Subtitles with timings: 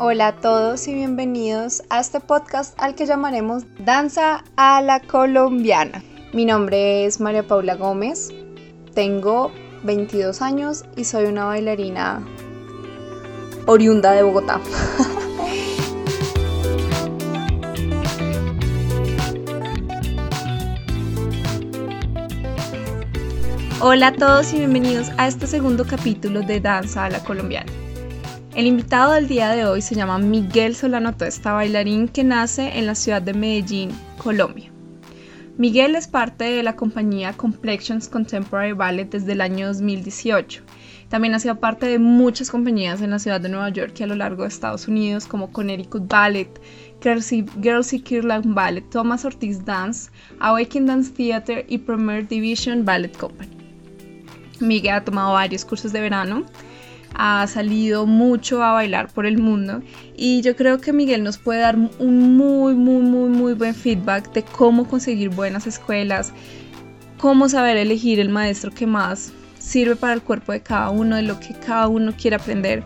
[0.00, 6.04] Hola a todos y bienvenidos a este podcast al que llamaremos Danza a la Colombiana.
[6.32, 8.32] Mi nombre es María Paula Gómez,
[8.94, 9.50] tengo
[9.82, 12.22] 22 años y soy una bailarina
[13.66, 14.60] oriunda de Bogotá.
[23.80, 27.77] Hola a todos y bienvenidos a este segundo capítulo de Danza a la Colombiana.
[28.58, 32.86] El invitado del día de hoy se llama Miguel Solano Tuesta, bailarín que nace en
[32.86, 34.72] la ciudad de Medellín, Colombia.
[35.56, 40.64] Miguel es parte de la compañía Complexions Contemporary Ballet desde el año 2018.
[41.08, 44.08] También ha sido parte de muchas compañías en la ciudad de Nueva York y a
[44.08, 46.50] lo largo de Estados Unidos como Connecticut Ballet,
[47.00, 53.56] Girls y Kirland Ballet, Thomas Ortiz Dance, Awaken Dance Theater y Premier Division Ballet Company.
[54.58, 56.44] Miguel ha tomado varios cursos de verano
[57.14, 59.82] ha salido mucho a bailar por el mundo
[60.16, 64.32] y yo creo que Miguel nos puede dar un muy, muy, muy, muy buen feedback
[64.32, 66.32] de cómo conseguir buenas escuelas,
[67.18, 71.22] cómo saber elegir el maestro que más sirve para el cuerpo de cada uno, de
[71.22, 72.84] lo que cada uno quiere aprender.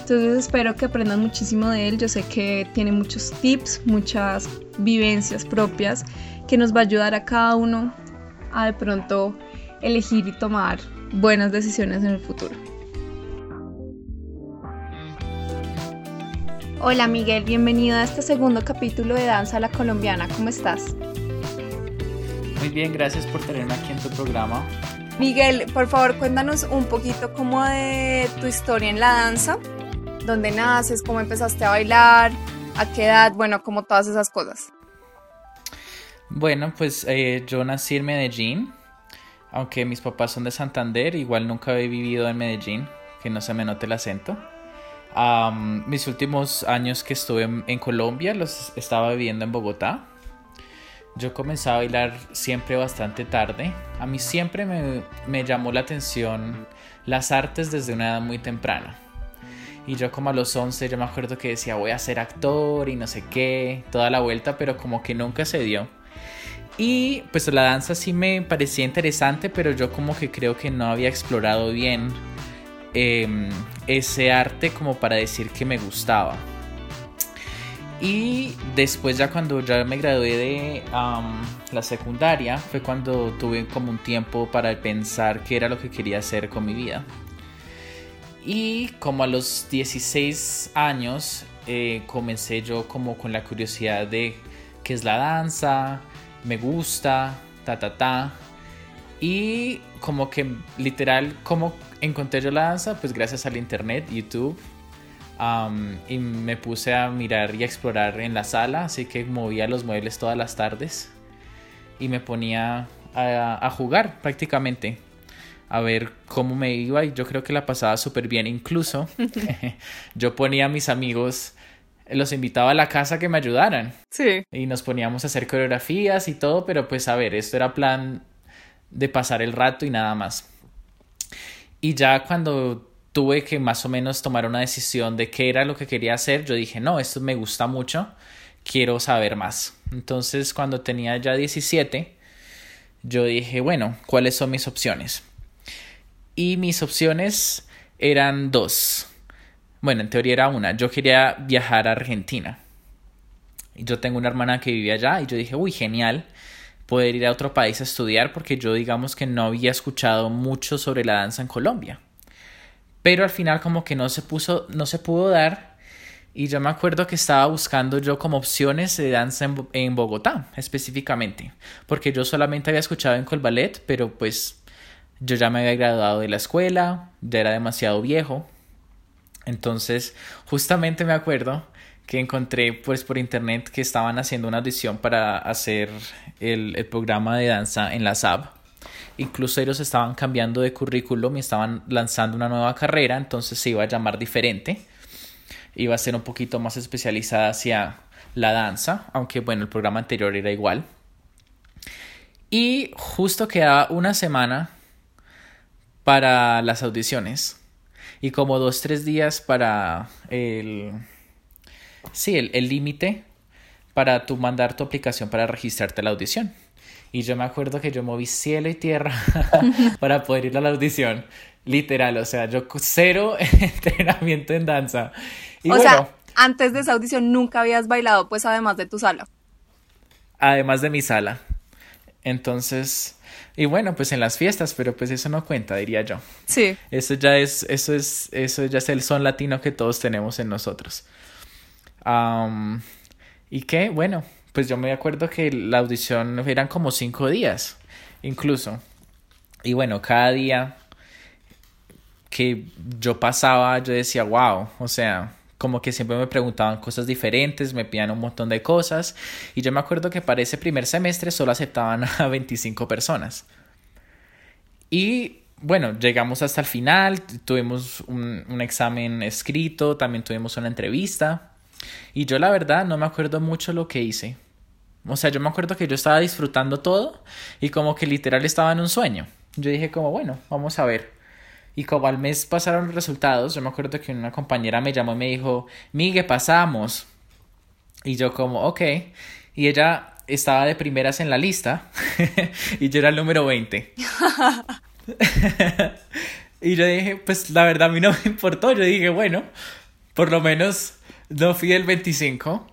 [0.00, 1.98] Entonces espero que aprendan muchísimo de él.
[1.98, 6.04] Yo sé que tiene muchos tips, muchas vivencias propias
[6.46, 7.92] que nos va a ayudar a cada uno
[8.52, 9.36] a de pronto
[9.82, 10.78] elegir y tomar
[11.12, 12.77] buenas decisiones en el futuro.
[16.80, 20.28] Hola Miguel, bienvenido a este segundo capítulo de Danza a la Colombiana.
[20.28, 20.94] ¿Cómo estás?
[22.60, 24.64] Muy bien, gracias por tenerme aquí en tu programa.
[25.18, 29.58] Miguel, por favor, cuéntanos un poquito como de tu historia en la danza,
[30.24, 32.30] dónde naces, cómo empezaste a bailar,
[32.76, 34.72] a qué edad, bueno, como todas esas cosas.
[36.30, 38.72] Bueno, pues eh, yo nací en Medellín,
[39.50, 42.88] aunque mis papás son de Santander, igual nunca he vivido en Medellín,
[43.20, 44.36] que no se me note el acento
[45.86, 50.04] mis últimos años que estuve en, Colombia los estaba viviendo en Bogotá.
[51.16, 53.72] Yo comencé a bailar siempre bastante tarde.
[53.98, 56.66] A mí siempre me, me llamó la atención
[57.06, 58.96] las artes desde una edad muy temprana.
[59.86, 62.88] Y yo como a los 11 yo me acuerdo que decía voy a ser actor
[62.88, 65.88] y no sé qué, toda la vuelta, pero como que nunca se dio.
[66.76, 70.86] Y pues la danza sí me parecía interesante, pero yo como que creo que no
[70.86, 72.12] había explorado bien
[72.94, 73.50] Em,
[73.86, 76.36] ese arte como para decir que me gustaba.
[78.00, 80.82] Y después ya cuando ya me gradué de
[81.72, 86.18] la secundaria fue cuando tuve como un tiempo para pensar qué era lo que quería
[86.18, 87.04] hacer con mi vida.
[88.44, 94.36] Y como a los 16 años eh, comencé yo como con la curiosidad de
[94.84, 96.00] qué es la danza,
[96.44, 97.34] me gusta,
[97.64, 98.32] ta ta ta.
[99.20, 103.00] Y como que literal, como encontré yo la danza?
[103.00, 104.58] Pues gracias al internet, YouTube.
[106.08, 109.84] y me puse a mirar y a explorar en la sala, así que movía los
[109.84, 111.10] muebles todas las tardes
[111.98, 114.98] y me ponía a, jugar prácticamente,
[115.68, 118.46] a ver cómo me iba y yo creo que la pasaba súper bien.
[118.46, 119.08] Incluso
[120.14, 121.54] yo ponía a mis amigos,
[122.10, 123.92] los invitaba a la casa que me ayudaran.
[124.10, 124.44] Sí.
[124.50, 128.22] Y nos poníamos a hacer coreografías y todo, pero pues a ver, esto era plan
[128.90, 130.48] de pasar el rato y nada más.
[131.80, 135.76] Y ya cuando tuve que más o menos tomar una decisión de qué era lo
[135.76, 138.08] que quería hacer, yo dije, no, esto me gusta mucho,
[138.64, 139.76] quiero saber más.
[139.92, 142.14] Entonces cuando tenía ya 17,
[143.02, 145.22] yo dije, bueno, ¿cuáles son mis opciones?
[146.34, 147.66] Y mis opciones
[147.98, 149.06] eran dos.
[149.80, 150.76] Bueno, en teoría era una.
[150.76, 152.58] Yo quería viajar a Argentina.
[153.74, 156.24] Y yo tengo una hermana que vive allá y yo dije, uy, genial
[156.88, 160.78] poder ir a otro país a estudiar porque yo digamos que no había escuchado mucho
[160.78, 162.00] sobre la danza en Colombia.
[163.02, 165.76] Pero al final como que no se puso, no se pudo dar
[166.32, 171.52] y yo me acuerdo que estaba buscando yo como opciones de danza en, Bogotá específicamente,
[171.86, 174.62] porque yo solamente había escuchado en Colballet, pero pues
[175.20, 178.48] yo ya me había graduado de la escuela, ya era demasiado viejo.
[179.44, 180.14] Entonces,
[180.46, 181.66] justamente me acuerdo
[182.08, 185.90] que encontré pues por internet que estaban haciendo una audición para hacer
[186.40, 188.46] el, el, programa de danza en la SAB.
[189.18, 193.82] Incluso ellos estaban cambiando de currículum y estaban lanzando una nueva carrera, entonces se iba
[193.82, 194.80] a llamar diferente.
[195.74, 197.96] Iba a ser un poquito más especializada hacia
[198.34, 200.84] la danza, aunque bueno, el programa anterior era igual.
[202.48, 204.70] Y justo quedaba una semana
[206.04, 207.60] para las audiciones
[208.22, 210.92] y como dos, tres días para el
[212.12, 213.24] Sí, el límite
[213.98, 216.52] para tú mandar tu aplicación para registrarte a la audición.
[217.10, 219.12] Y yo me acuerdo que yo moví cielo y tierra
[220.00, 221.24] para poder ir a la audición.
[221.64, 225.12] Literal, o sea, yo cero entrenamiento en danza.
[225.62, 229.26] Y o sea, antes de esa audición nunca habías bailado, pues además de tu sala.
[230.38, 231.40] Además de mi sala.
[232.22, 233.16] Entonces,
[233.56, 236.20] y bueno, pues en las fiestas, pero pues eso no cuenta, diría yo.
[236.46, 236.76] Sí.
[236.92, 240.48] Eso ya es, eso es, eso ya es el son latino que todos tenemos en
[240.48, 241.04] nosotros.
[243.50, 244.22] Y que, bueno,
[244.52, 247.76] pues yo me acuerdo que la audición eran como cinco días,
[248.22, 248.80] incluso.
[249.62, 250.76] Y bueno, cada día
[252.30, 252.64] que
[253.00, 257.84] yo pasaba, yo decía, wow, o sea, como que siempre me preguntaban cosas diferentes, me
[257.84, 259.16] pedían un montón de cosas.
[259.54, 263.44] Y yo me acuerdo que para ese primer semestre solo aceptaban a 25 personas.
[264.90, 271.52] Y bueno, llegamos hasta el final, tuvimos un, un, examen escrito, también tuvimos una entrevista.
[272.14, 274.36] Y yo la verdad no me acuerdo mucho lo que hice.
[275.06, 277.22] O sea, yo me acuerdo que yo estaba disfrutando todo
[277.60, 279.26] y como que literal estaba en un sueño.
[279.56, 281.12] Yo dije como, bueno, vamos a ver.
[281.74, 285.12] Y como al mes pasaron los resultados, yo me acuerdo que una compañera me llamó
[285.12, 287.06] y me dijo, Migue, pasamos.
[288.04, 288.80] Y yo como, ok.
[289.54, 291.90] Y ella estaba de primeras en la lista
[292.80, 293.94] y yo era el número 20.
[296.60, 298.72] y yo dije, pues la verdad a mí no me importó.
[298.72, 299.44] Yo dije, bueno,
[300.14, 300.94] por lo menos
[301.28, 302.66] no fui el 25.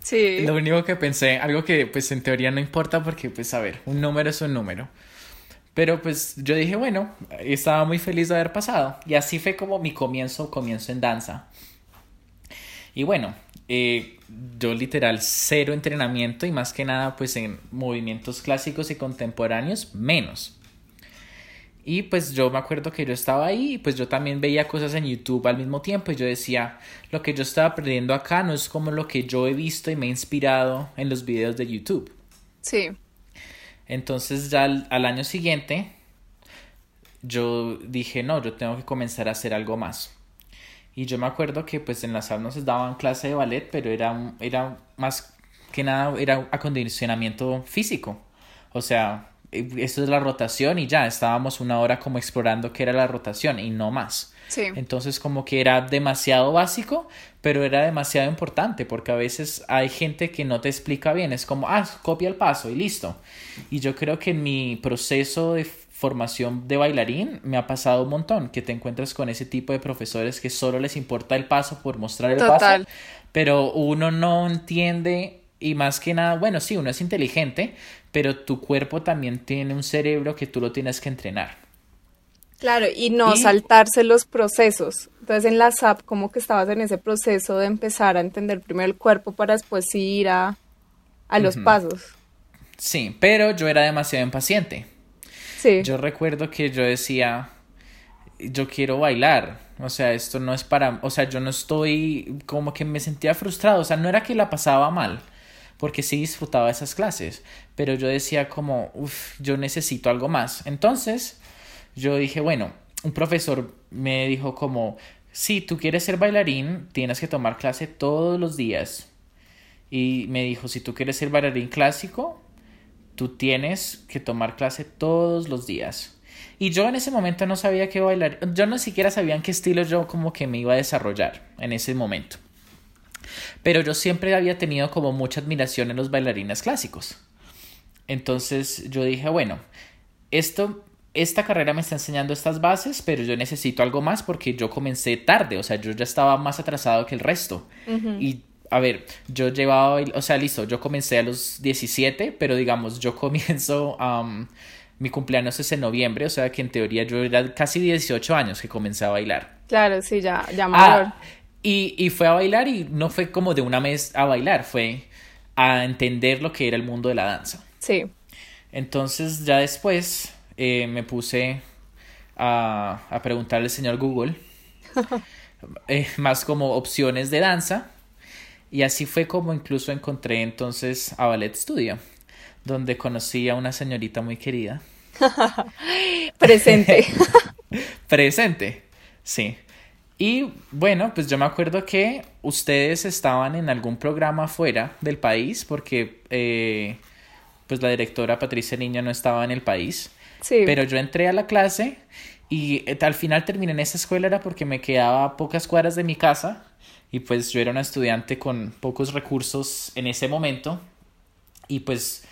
[0.00, 0.40] Sí.
[0.46, 3.80] Lo único que pensé, algo que pues en teoría no importa porque pues a ver,
[3.86, 4.88] un número es un número.
[5.74, 8.98] Pero pues yo dije, bueno, estaba muy feliz de haber pasado.
[9.06, 11.48] Y así fue como mi comienzo, comienzo en danza.
[12.94, 13.34] Y bueno,
[13.68, 14.18] eh,
[14.58, 20.59] yo literal cero entrenamiento y más que nada pues en movimientos clásicos y contemporáneos menos.
[21.84, 24.94] Y pues yo me acuerdo que yo estaba ahí y pues yo también veía cosas
[24.94, 26.78] en YouTube al mismo tiempo y yo decía,
[27.10, 29.96] lo que yo estaba aprendiendo acá no es como lo que yo he visto y
[29.96, 32.12] me he inspirado en los videos de YouTube.
[32.60, 32.90] Sí.
[33.86, 35.90] Entonces ya al, año siguiente
[37.22, 40.14] yo dije, no, yo tengo que comenzar a hacer algo más.
[40.94, 43.90] Y yo me acuerdo que pues en las sala nos daban clase de ballet, pero
[43.90, 45.34] era, era más
[45.72, 48.20] que nada, era acondicionamiento físico.
[48.72, 52.92] O sea, esto es la rotación y ya, estábamos una hora como explorando qué era
[52.92, 54.32] la rotación y no más.
[54.48, 54.62] Sí.
[54.74, 57.08] Entonces como que era demasiado básico,
[57.40, 61.46] pero era demasiado importante porque a veces hay gente que no te explica bien, es
[61.46, 63.16] como, ah, copia el paso y listo.
[63.70, 68.08] Y yo creo que en mi proceso de formación de bailarín me ha pasado un
[68.08, 71.82] montón, que te encuentras con ese tipo de profesores que solo les importa el paso
[71.82, 72.84] por mostrar el paso,
[73.32, 77.74] pero uno no entiende y más que nada, bueno, sí, uno es inteligente,
[78.12, 81.58] pero tu cuerpo también tiene un cerebro que tú lo tienes que entrenar.
[82.58, 85.08] Claro, y no saltarse los procesos.
[85.20, 88.86] Entonces en la SAP como que estabas en ese proceso de empezar a entender primero
[88.86, 90.56] el cuerpo para después ir a,
[91.40, 92.02] los pasos.
[92.76, 94.86] Sí, pero yo era demasiado impaciente.
[95.58, 95.82] Sí.
[95.82, 97.50] Yo recuerdo que yo decía,
[98.38, 99.70] yo quiero bailar.
[99.78, 103.34] O sea, esto no es para, o sea, yo no estoy como que me sentía
[103.34, 105.20] frustrado, o sea, no era que la pasaba mal,
[105.80, 107.42] porque sí disfrutaba esas clases,
[107.74, 110.66] pero yo decía como, uff, yo necesito algo más.
[110.66, 111.40] Entonces,
[111.96, 112.72] yo dije, bueno,
[113.02, 114.98] un profesor me dijo como,
[115.32, 119.10] si tú quieres ser bailarín, tienes que tomar clase todos los días.
[119.90, 122.42] Y me dijo, si tú quieres ser bailarín clásico,
[123.14, 126.20] tú tienes que tomar clase todos los días.
[126.58, 129.50] Y yo en ese momento no sabía qué bailar, yo no siquiera sabía en qué
[129.50, 132.36] estilo yo como que me iba a desarrollar en ese momento.
[133.62, 137.16] Pero yo siempre había tenido como mucha admiración en los bailarines clásicos.
[138.06, 139.58] Entonces yo dije, bueno,
[140.30, 140.84] esto
[141.14, 145.16] esta carrera me está enseñando estas bases, pero yo necesito algo más porque yo comencé
[145.16, 147.66] tarde, o sea, yo ya estaba más atrasado que el resto.
[148.20, 153.00] Y a ver, yo llevaba, o sea, listo, yo comencé a los 17, pero digamos,
[153.00, 153.98] yo comienzo,
[154.98, 158.60] mi cumpleaños es en noviembre, o sea que en teoría yo era casi 18 años
[158.60, 159.58] que comencé a bailar.
[159.66, 161.06] Claro, sí, ya, ya mayor.
[161.06, 161.16] Ah,
[161.62, 165.04] y, y fue a bailar y no fue como de una mes a bailar, fue
[165.56, 167.64] a entender lo que era el mundo de la danza.
[167.78, 168.06] Sí.
[168.72, 171.60] Entonces ya después eh, me puse
[172.36, 174.34] a, a preguntarle al señor Google
[175.88, 177.90] eh, más como opciones de danza
[178.70, 181.98] y así fue como incluso encontré entonces a Ballet Studio,
[182.64, 184.80] donde conocí a una señorita muy querida.
[186.38, 187.06] Presente.
[188.08, 188.84] Presente,
[189.24, 189.56] sí.
[190.20, 195.64] Y bueno, pues yo me acuerdo que ustedes estaban en algún programa fuera del país
[195.64, 196.98] porque eh,
[197.66, 200.10] pues la directora Patricia Niño no estaba en el país.
[200.46, 201.96] Pero yo entré a la clase
[202.50, 205.96] y eh, al final terminé en esa escuela era porque me quedaba a pocas cuadras
[205.96, 206.66] de mi casa
[207.10, 210.82] y pues yo era una estudiante con pocos recursos en ese momento
[211.66, 212.24] y pues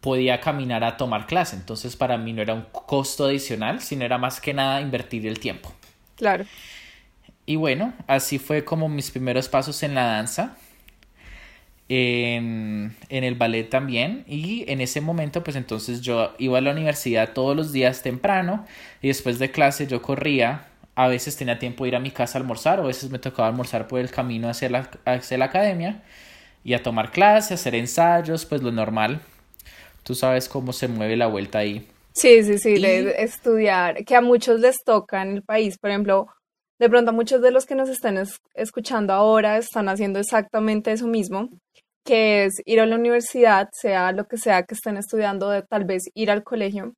[0.00, 1.56] podía caminar a tomar clase.
[1.56, 5.40] Entonces para mí no era un costo adicional, sino era más que nada invertir el
[5.40, 5.74] tiempo.
[6.14, 6.44] Claro.
[7.46, 10.56] Y bueno, así fue como mis primeros pasos en la danza.
[11.88, 16.72] En, en, el ballet también y en ese momento pues entonces yo iba a la
[16.72, 18.66] universidad todos los días temprano
[19.00, 22.38] y después de clase yo corría a veces tenía tiempo de ir a mi casa
[22.38, 25.44] a almorzar o a veces me tocaba almorzar por el camino hacia la, hacia la
[25.44, 26.02] academia
[26.64, 29.20] y a tomar clases, hacer ensayos, pues lo normal.
[30.02, 31.86] Tú sabes cómo se mueve la vuelta ahí.
[32.12, 32.74] Sí, sí, sí,
[33.18, 36.28] estudiar, que a muchos les toca en el país, por ejemplo,
[36.78, 38.22] de pronto muchos de los que nos están
[38.54, 41.48] escuchando ahora están haciendo exactamente eso mismo,
[42.04, 45.84] que es ir a la universidad, sea lo que sea que estén estudiando, de tal
[45.84, 46.94] vez ir al colegio,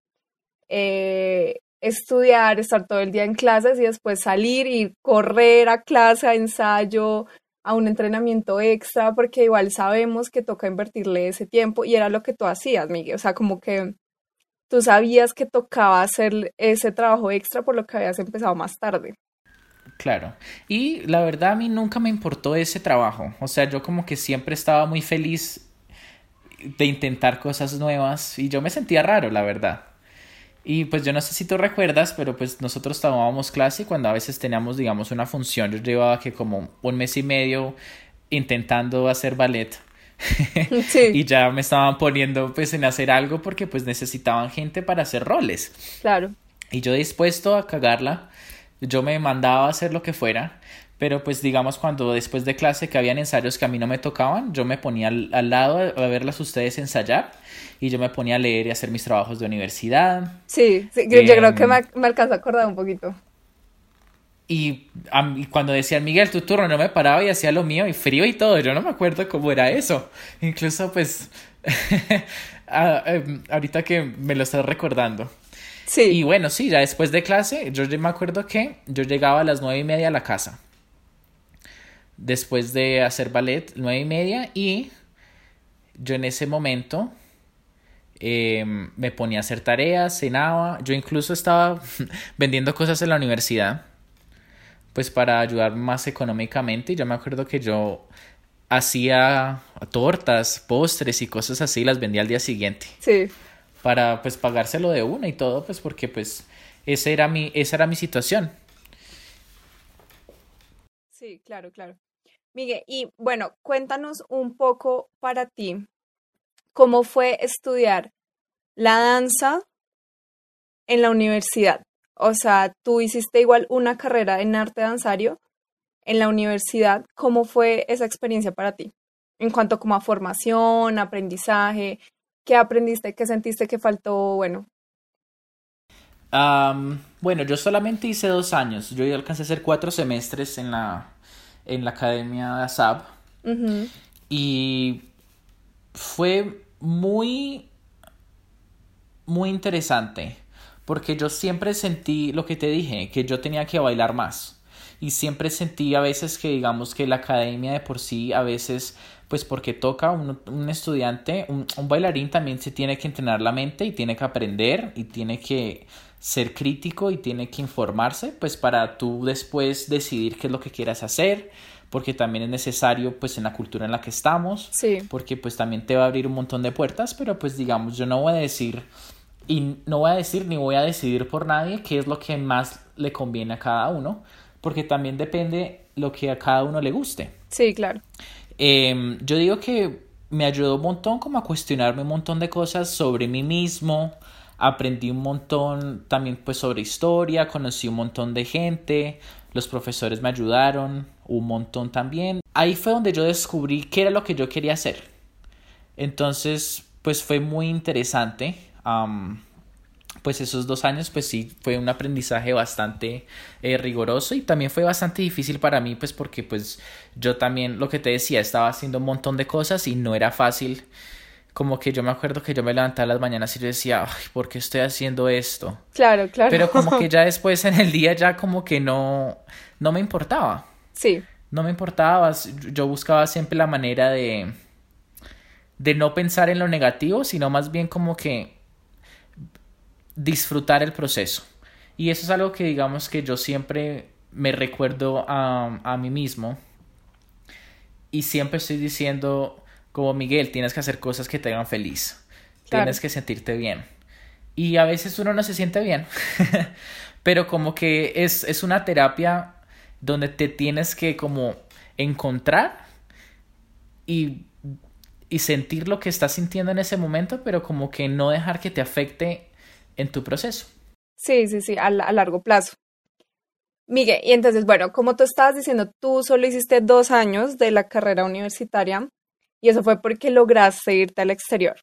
[0.68, 6.26] eh, estudiar, estar todo el día en clases y después salir y correr a clase,
[6.26, 7.26] a ensayo,
[7.64, 12.23] a un entrenamiento extra, porque igual sabemos que toca invertirle ese tiempo y era lo
[12.23, 13.16] que tú hacías, Miguel.
[13.16, 13.94] O sea, como que
[14.68, 19.14] tú sabías que tocaba hacer ese trabajo extra por lo que habías empezado más tarde.
[19.98, 20.32] Claro.
[20.68, 23.34] Y la verdad a mí nunca me importó ese trabajo.
[23.40, 25.68] O sea, yo como que siempre estaba muy feliz
[26.78, 29.82] de intentar cosas nuevas y yo me sentía raro, la verdad.
[30.64, 34.08] Y pues yo no sé si tú recuerdas, pero pues nosotros tomábamos clase y cuando
[34.08, 37.74] a veces teníamos, digamos, una función, yo llevaba que como un mes y medio
[38.30, 39.76] intentando hacer ballet.
[40.88, 41.10] Sí.
[41.14, 45.24] y ya me estaban poniendo pues en hacer algo porque pues necesitaban gente para hacer
[45.24, 45.72] roles.
[46.00, 46.32] Claro.
[46.70, 48.28] Y yo dispuesto a cagarla,
[48.80, 50.61] yo me mandaba a hacer lo que fuera,
[50.99, 53.99] pero pues digamos cuando después de clase que habían ensayos que a mí no me
[53.99, 57.32] tocaban, yo me ponía al, al lado a verlas ustedes ensayar
[57.80, 60.32] y yo me ponía a leer y hacer mis trabajos de universidad.
[60.47, 63.14] Sí, sí yo, creo que em, me, me alcanza a acordar un poquito.
[64.50, 64.88] Y,
[65.50, 68.32] cuando decían, Miguel, tu turno, no me paraba y hacía lo mío y frío y
[68.32, 68.58] todo.
[68.58, 70.11] Yo no me acuerdo cómo era eso.
[70.40, 71.30] Incluso, pues,
[72.66, 75.30] em, ahorita que me lo estás recordando.
[75.88, 76.02] Sí.
[76.02, 79.61] Y bueno, sí, ya después de clase, yo me acuerdo que yo llegaba a las
[79.61, 80.61] nueve y media a la casa.
[82.16, 84.92] Después de hacer ballet, nueve y media, y
[85.97, 87.11] yo en ese momento
[88.21, 91.80] Em, me ponía a hacer tareas, cenaba, yo incluso estaba
[92.37, 93.83] vendiendo cosas en la universidad,
[94.92, 96.92] pues para ayudar más económicamente.
[96.92, 98.07] Y yo me acuerdo que yo
[98.68, 102.87] hacía tortas, postres y cosas así, las vendía al día siguiente.
[102.99, 103.28] Sí.
[103.88, 106.47] Para pues pagárselo de una y todo, pues porque pues
[106.85, 108.52] esa era mi, esa era mi situación.
[111.11, 111.97] Sí, claro, claro.
[112.52, 115.87] Miguel, y bueno, cuéntanos un poco para ti
[116.75, 118.11] cómo fue estudiar
[118.76, 119.62] la danza
[120.87, 121.80] en la universidad.
[122.14, 125.38] O sea, tú hiciste igual una carrera en arte danzario
[126.04, 127.07] en la universidad.
[127.14, 128.92] ¿Cómo fue esa experiencia para ti?
[129.38, 132.00] En cuanto como a formación, aprendizaje,
[132.48, 133.14] ¿qué aprendiste?
[133.14, 134.36] ¿Qué sentiste que faltó?
[134.36, 134.66] Bueno.
[137.20, 138.88] bueno, yo solamente hice dos años.
[138.90, 141.08] Yo alcancé a hacer cuatro semestres en la,
[141.66, 143.02] en la academia de ASAB.
[144.30, 145.02] Y
[145.92, 147.68] fue muy,
[149.26, 150.38] muy interesante,
[150.86, 154.62] porque yo siempre sentí lo que te dije, que yo tenía que bailar más.
[155.00, 158.96] Y siempre sentí a veces que digamos que la academia de por sí, a veces,
[159.28, 163.52] pues porque toca un, un estudiante, un, un bailarín también se tiene que entrenar la
[163.52, 165.87] mente y tiene que aprender y tiene que
[166.18, 170.70] ser crítico y tiene que informarse, pues para tú después decidir qué es lo que
[170.70, 171.50] quieras hacer,
[171.90, 174.99] porque también es necesario pues en la cultura en la que estamos, sí.
[175.08, 178.06] porque pues también te va a abrir un montón de puertas, pero pues digamos, yo
[178.06, 178.82] no voy a decir
[179.47, 182.37] y no voy a decir ni voy a decidir por nadie qué es lo que
[182.37, 184.23] más le conviene a cada uno,
[184.61, 187.30] porque también depende lo que a cada uno le guste.
[187.49, 188.00] Sí, claro.
[188.58, 192.90] Em, yo digo que me ayudó un montón como a cuestionarme un montón de cosas
[192.90, 194.12] sobre mí mismo,
[194.58, 199.20] aprendí un montón también pues sobre historia, conocí un montón de gente,
[199.52, 202.40] los profesores me ayudaron un montón también.
[202.54, 205.02] Ahí fue donde yo descubrí qué era lo que yo quería hacer.
[205.96, 208.56] Entonces, pues fue muy interesante.
[210.28, 213.26] Pues esos dos años, pues sí, fue un aprendizaje bastante
[213.62, 216.80] eh, riguroso y también fue bastante difícil para mí, pues porque pues
[217.16, 220.30] yo también, lo que te decía, estaba haciendo un montón de cosas y no era
[220.30, 220.85] fácil
[221.54, 224.25] como que yo me acuerdo que yo me levantaba las mañanas y yo decía, ay,
[224.35, 225.78] ¿por qué estoy haciendo esto?
[225.94, 226.50] Claro, claro.
[226.50, 229.38] Pero como que ya después en el día ya como que no,
[229.80, 230.66] no me importaba.
[230.92, 231.25] Sí.
[231.50, 232.32] No me importaba,
[232.70, 234.52] yo buscaba siempre la manera de,
[235.78, 238.57] de no pensar en lo negativo, sino más bien como que
[240.18, 241.44] disfrutar el proceso.
[241.96, 246.58] Y eso es algo que digamos que yo siempre me recuerdo a, a mí mismo
[248.10, 252.25] y siempre estoy diciendo como Miguel, tienes que hacer cosas que te hagan feliz.
[252.68, 253.84] Tienes que sentirte bien.
[254.54, 256.06] Y a veces uno no se siente bien,
[257.22, 259.54] pero como que es, es una terapia
[260.00, 261.56] donde te tienes que como
[261.96, 262.87] encontrar
[264.04, 264.46] y,
[265.28, 268.70] y sentir lo que estás sintiendo en ese momento, pero como que no dejar que
[268.70, 269.47] te afecte
[269.98, 270.66] en tu proceso.
[271.16, 272.74] Sí, sí, sí, a, a largo plazo.
[273.86, 277.88] Miguel, y entonces, bueno, como tú estabas diciendo, tú solo hiciste dos años de la
[277.88, 279.08] carrera universitaria
[279.60, 281.76] y eso fue porque lograste irte al exterior.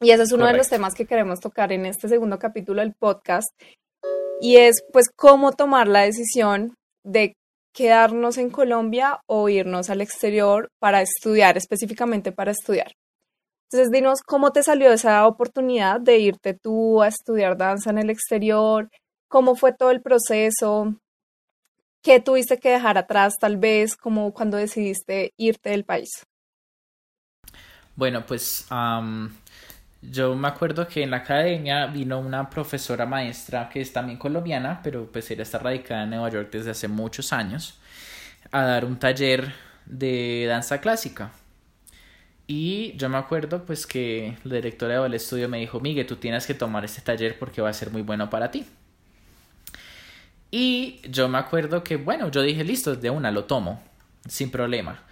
[0.00, 2.94] Y ese es uno de los temas que queremos tocar en este segundo capítulo del
[2.94, 3.48] podcast
[4.40, 7.34] y es pues cómo tomar la decisión de
[7.74, 12.92] quedarnos en Colombia o irnos al exterior para estudiar, específicamente para estudiar.
[13.74, 18.08] Entonces, dinos cómo te salió esa oportunidad de irte tú a estudiar danza en el
[18.08, 18.88] exterior,
[19.26, 20.94] cómo fue todo el proceso,
[22.00, 26.24] qué tuviste que dejar atrás tal vez, como cuando decidiste irte del país.
[27.96, 28.64] Bueno, pues
[30.02, 34.82] yo me acuerdo que en la academia vino una profesora maestra que es también colombiana,
[34.84, 37.80] pero pues ella está radicada en Nueva York desde hace muchos años,
[38.52, 39.52] a dar un taller
[39.84, 41.32] de danza clásica.
[42.46, 46.46] Y yo me acuerdo pues que la directora del estudio me dijo, Miguel, tú tienes
[46.46, 48.66] que tomar este taller porque va a ser muy bueno para ti.
[50.50, 53.82] Y yo me acuerdo que, bueno, yo dije, listo, de una, lo tomo,
[54.28, 55.02] sin problema.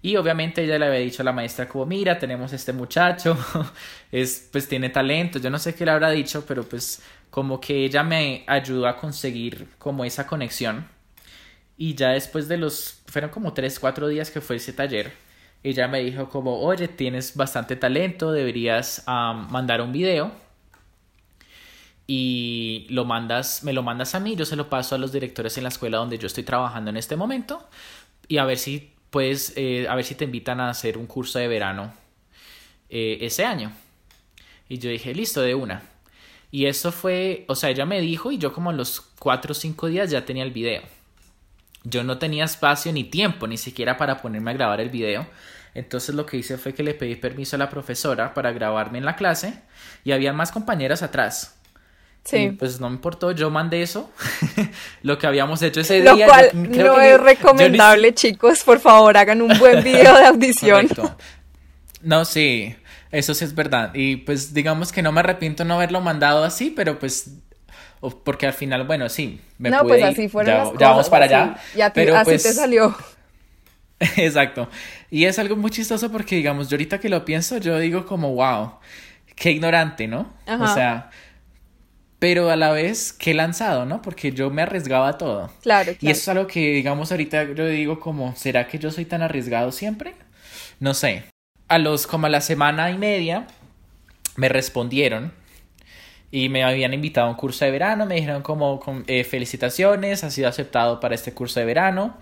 [0.00, 3.36] Y obviamente ella le había dicho a la maestra como, mira, tenemos este muchacho,
[4.12, 7.84] es, pues tiene talento, yo no sé qué le habrá dicho, pero pues como que
[7.84, 10.86] ella me ayudó a conseguir como esa conexión.
[11.76, 15.12] Y ya después de los, fueron como tres, cuatro días que fue ese taller,
[15.70, 20.30] ella me dijo como, oye, tienes bastante talento, deberías mandar un video
[22.06, 25.56] y lo mandas, me lo mandas a mí, yo se lo paso a los directores
[25.56, 27.68] en la escuela donde yo estoy trabajando en este momento
[28.28, 31.40] y a ver si puedes, eh, a ver si te invitan a hacer un curso
[31.40, 31.92] de verano
[32.88, 33.72] eh, ese año.
[34.68, 35.82] Y yo dije, listo, de una.
[36.52, 39.54] Y eso fue, o sea, ella me dijo y yo como en los cuatro o
[39.54, 40.82] cinco días ya tenía el video.
[41.82, 45.26] Yo no tenía espacio ni tiempo ni siquiera para ponerme a grabar el video.
[45.76, 49.04] Entonces lo que hice fue que le pedí permiso a la profesora para grabarme en
[49.04, 49.60] la clase
[50.04, 51.52] y había más compañeras atrás.
[52.24, 52.48] Sí.
[52.58, 54.10] pues no me importó, yo mandé eso,
[55.02, 56.26] lo que habíamos hecho ese lo día.
[56.26, 60.88] Cual no es recomendable, chicos, por favor, hagan un buen video de audición.
[62.02, 62.74] No, sí,
[63.12, 63.92] eso sí es verdad.
[63.94, 67.30] Y pues digamos que no me arrepiento no haberlo mandado así, pero pues
[68.24, 71.08] porque al final, bueno, sí, me no, pues así fueron ya, las cosas, ya vamos
[71.08, 71.56] para allá.
[71.76, 72.96] Ya pero así pues, te salió.
[74.16, 74.68] Exacto.
[75.10, 78.34] Y es algo muy chistoso porque, digamos, yo ahorita que lo pienso, yo digo como,
[78.34, 78.72] wow,
[79.34, 80.32] qué ignorante, ¿no?
[80.60, 81.10] O sea,
[82.18, 84.02] pero a la vez, qué lanzado, ¿no?
[84.02, 85.50] Porque yo me arriesgaba todo.
[85.62, 85.98] Claro, claro.
[86.00, 89.22] Y eso es algo que, digamos, ahorita yo digo como, ¿será que yo soy tan
[89.22, 90.14] arriesgado siempre?
[90.80, 91.24] No sé.
[91.68, 93.46] A los, como a la semana y media,
[94.36, 95.32] me respondieron
[96.30, 100.34] y me habían invitado a un curso de verano, me dijeron como, eh, felicitaciones, has
[100.34, 102.16] sido aceptado para este curso de verano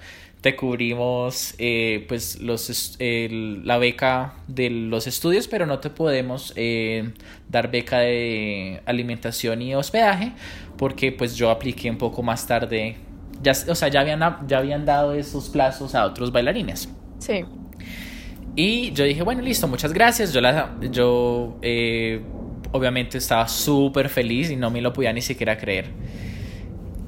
[0.44, 7.14] te cubrimos eh, pues los la beca de los estudios pero no te podemos eh,
[7.48, 10.32] dar beca de alimentación y hospedaje
[10.76, 12.96] porque pues yo apliqué un poco más tarde.
[13.42, 16.90] Ya o sea ya habían ya habían dado esos plazos a otros bailarines.
[17.20, 17.46] Sí.
[18.54, 22.20] Y yo dije bueno listo muchas gracias yo la yo eh,
[22.70, 25.86] obviamente estaba súper feliz y no me lo podía ni siquiera creer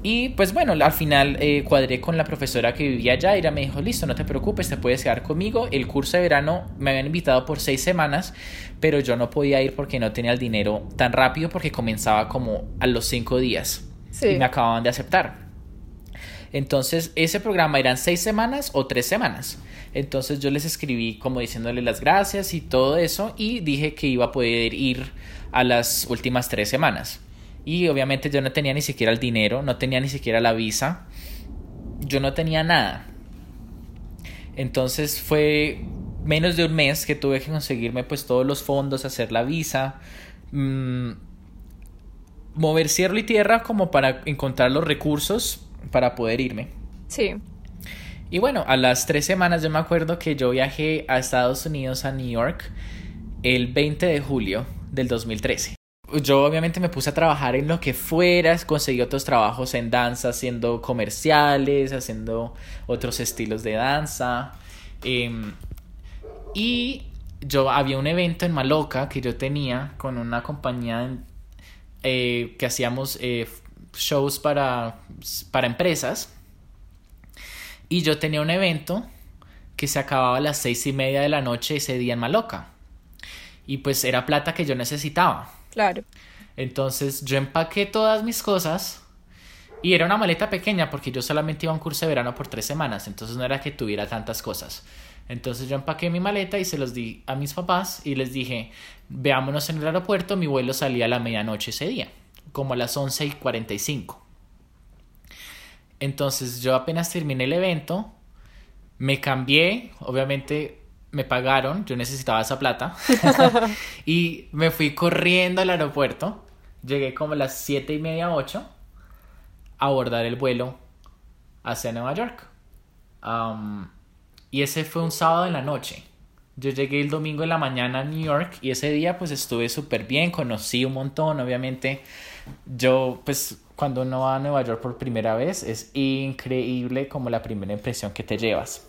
[0.09, 3.51] y pues bueno, al final eh, cuadré con la profesora que vivía allá y ella
[3.51, 5.67] me dijo, listo, no te preocupes, te puedes quedar conmigo.
[5.69, 8.33] El curso de verano me habían invitado por seis semanas,
[8.79, 12.63] pero yo no podía ir porque no tenía el dinero tan rápido porque comenzaba como
[12.79, 13.83] a los cinco días.
[14.21, 15.39] Y me acababan de aceptar.
[16.53, 19.59] Entonces, ese programa eran seis semanas o tres semanas.
[19.93, 24.23] Entonces yo les escribí como diciéndole las gracias y todo eso y dije que iba
[24.23, 25.11] a poder ir
[25.51, 27.19] a las últimas tres semanas.
[27.67, 31.05] Y obviamente yo no tenía ni siquiera el dinero, no tenía ni siquiera la visa.
[31.99, 33.07] Yo no tenía nada.
[34.55, 35.81] Entonces fue
[36.23, 39.95] menos de un mes que tuve que conseguirme pues todos los fondos, hacer la visa,
[40.53, 41.09] mm,
[42.55, 46.69] mover cielo y tierra como para encontrar los recursos para poder irme.
[47.09, 47.35] Sí.
[48.29, 52.05] Y bueno, a las tres semanas yo me acuerdo que yo viajé a Estados Unidos,
[52.05, 52.71] a New York,
[53.43, 55.76] el 20 de julio del 2013
[56.13, 60.29] yo obviamente me puse a trabajar en lo que fuera, conseguí otros trabajos en danza,
[60.29, 62.53] haciendo comerciales, haciendo
[62.85, 64.53] otros estilos de danza.
[65.03, 65.53] Em,
[66.53, 67.03] y
[67.41, 71.17] yo había un evento en Maloca que yo tenía con una compañía
[72.03, 73.47] eh, que hacíamos eh,
[73.93, 74.99] shows para,
[75.51, 76.33] para empresas.
[77.89, 79.05] Y yo tenía un evento
[79.75, 82.69] que se acababa a las seis y media de la noche ese día en Maloca.
[83.65, 85.56] Y pues era plata que yo necesitaba.
[85.77, 86.03] Claro.
[86.55, 89.03] Entonces yo empaqué todas mis cosas
[89.81, 92.47] Y era una maleta pequeña porque yo solamente iba a un curso de verano por
[92.47, 94.85] tres semanas, entonces no era que tuviera tantas cosas.
[95.29, 98.71] Entonces yo empaqué mi maleta y se los di a mis papás y les dije,
[99.09, 102.09] veámonos en el aeropuerto, mi vuelo salía a la medianoche ese día,
[102.53, 104.25] como a las 11 y 45.
[105.99, 108.11] Entonces yo apenas terminé el evento,
[108.97, 110.76] me cambié, obviamente
[111.11, 112.95] me pagaron, yo necesitaba esa plata,
[114.05, 116.45] y me fui corriendo al aeropuerto,
[116.83, 118.65] llegué como a las 7 y media, 8,
[119.79, 120.77] a abordar el vuelo
[121.63, 122.47] hacia Nueva York.
[124.51, 126.03] y ese fue un sábado en la noche.
[126.55, 129.69] Yo llegué el domingo en la mañana a New York y ese día pues estuve
[129.69, 132.01] súper bien, conocí un montón, obviamente
[132.65, 137.43] yo pues cuando uno va a Nueva York por primera vez es increíble como la
[137.43, 138.87] primera impresión que te llevas.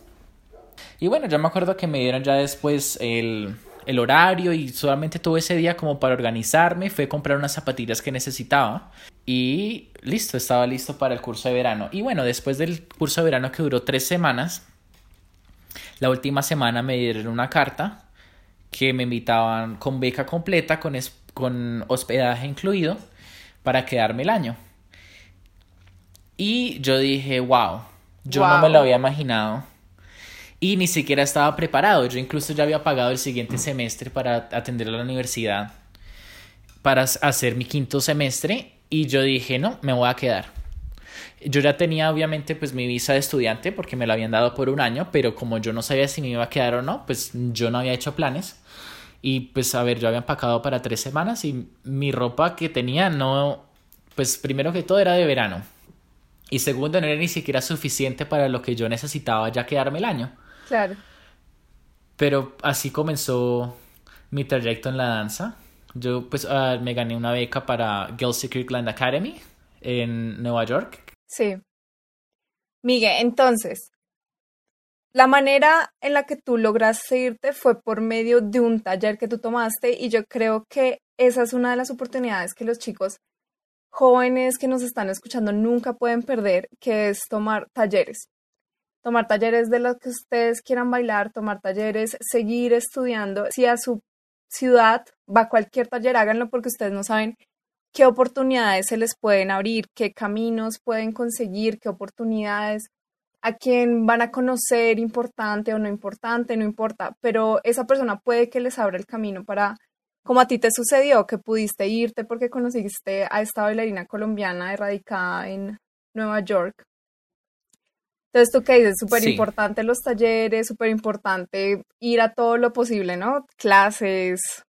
[1.00, 5.18] Y bueno, yo me acuerdo que me dieron ya después el, el horario y solamente
[5.18, 8.90] tuve ese día como para organizarme, fue comprar unas zapatillas que necesitaba
[9.24, 11.88] y listo, estaba listo para el curso de verano.
[11.92, 14.66] Y bueno, después del curso de verano que duró tres semanas,
[16.00, 18.04] la última semana me dieron una carta
[18.70, 20.96] que me invitaban con beca completa, con,
[21.34, 22.98] con hospedaje incluido,
[23.62, 24.56] para quedarme el año.
[26.36, 27.80] Y yo dije, wow,
[28.24, 29.64] yo no me lo había imaginado.
[30.60, 32.06] Y ni siquiera estaba preparado.
[32.06, 35.72] Yo incluso ya había pagado el siguiente semestre para atender a la universidad,
[36.82, 38.72] para hacer mi quinto semestre.
[38.90, 40.46] Y yo dije, no, me voy a quedar.
[41.44, 44.68] Yo ya tenía obviamente pues mi visa de estudiante porque me la habían dado por
[44.68, 47.30] un año, pero como yo no sabía si me iba a quedar o no, pues
[47.52, 48.56] yo no había hecho planes.
[49.22, 53.10] Y pues a ver, yo había empacado para tres semanas y mi ropa que tenía
[53.10, 53.64] no,
[54.16, 55.62] pues primero que todo era de verano.
[56.50, 60.04] Y segundo, no era ni siquiera suficiente para lo que yo necesitaba ya quedarme el
[60.04, 60.32] año.
[60.68, 60.94] Claro.
[62.16, 63.76] Pero así comenzó
[64.30, 65.56] mi trayecto en la danza.
[65.94, 69.40] Yo pues ah, me gané una beca para Girls Kirkland Academy
[69.80, 71.56] en Nueva York, Sí.
[72.82, 73.90] Miguel, entonces,
[75.12, 79.28] la manera en la que tú lograste irte fue por medio de un taller que
[79.28, 83.18] tú tomaste y yo creo que esa es una de las oportunidades que los chicos
[83.90, 88.28] jóvenes que nos están escuchando nunca pueden perder, que es tomar talleres.
[89.08, 93.46] Tomar talleres de los que ustedes quieran bailar, tomar talleres, seguir estudiando.
[93.48, 94.02] Si a su
[94.50, 97.34] ciudad va cualquier taller, háganlo porque ustedes no saben
[97.94, 102.88] qué oportunidades se les pueden abrir, qué caminos pueden conseguir, qué oportunidades,
[103.40, 108.50] a quién van a conocer, importante o no importante, no importa, pero esa persona puede
[108.50, 109.74] que les abra el camino para,
[110.22, 115.48] como a ti te sucedió, que pudiste irte porque conociste a esta bailarina colombiana erradicada
[115.48, 115.78] en
[116.14, 116.87] Nueva York.
[118.32, 123.16] Entonces, tú qué dices, súper importante los talleres, súper importante ir a todo lo posible,
[123.16, 123.46] ¿no?
[123.56, 124.62] Clases,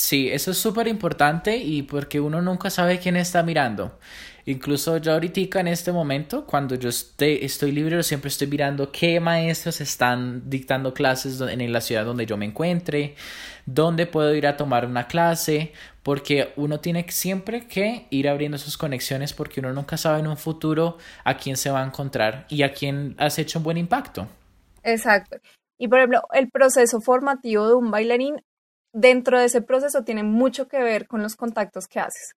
[0.00, 3.98] Sí, eso es súper importante y porque uno nunca sabe quién está mirando.
[4.46, 9.20] Incluso yo ahorita en este momento, cuando yo estoy libre, yo siempre estoy mirando qué
[9.20, 13.14] maestros están dictando clases en la ciudad donde yo me encuentre,
[13.66, 18.78] dónde puedo ir a tomar una clase, porque uno tiene siempre que ir abriendo sus
[18.78, 22.62] conexiones porque uno nunca sabe en un futuro a quién se va a encontrar y
[22.62, 24.26] a quién has hecho un buen impacto.
[24.82, 25.36] Exacto.
[25.78, 28.42] Y por ejemplo, el proceso formativo de un bailarín
[28.92, 32.32] dentro de ese proceso tiene mucho que ver con los contactos que haces.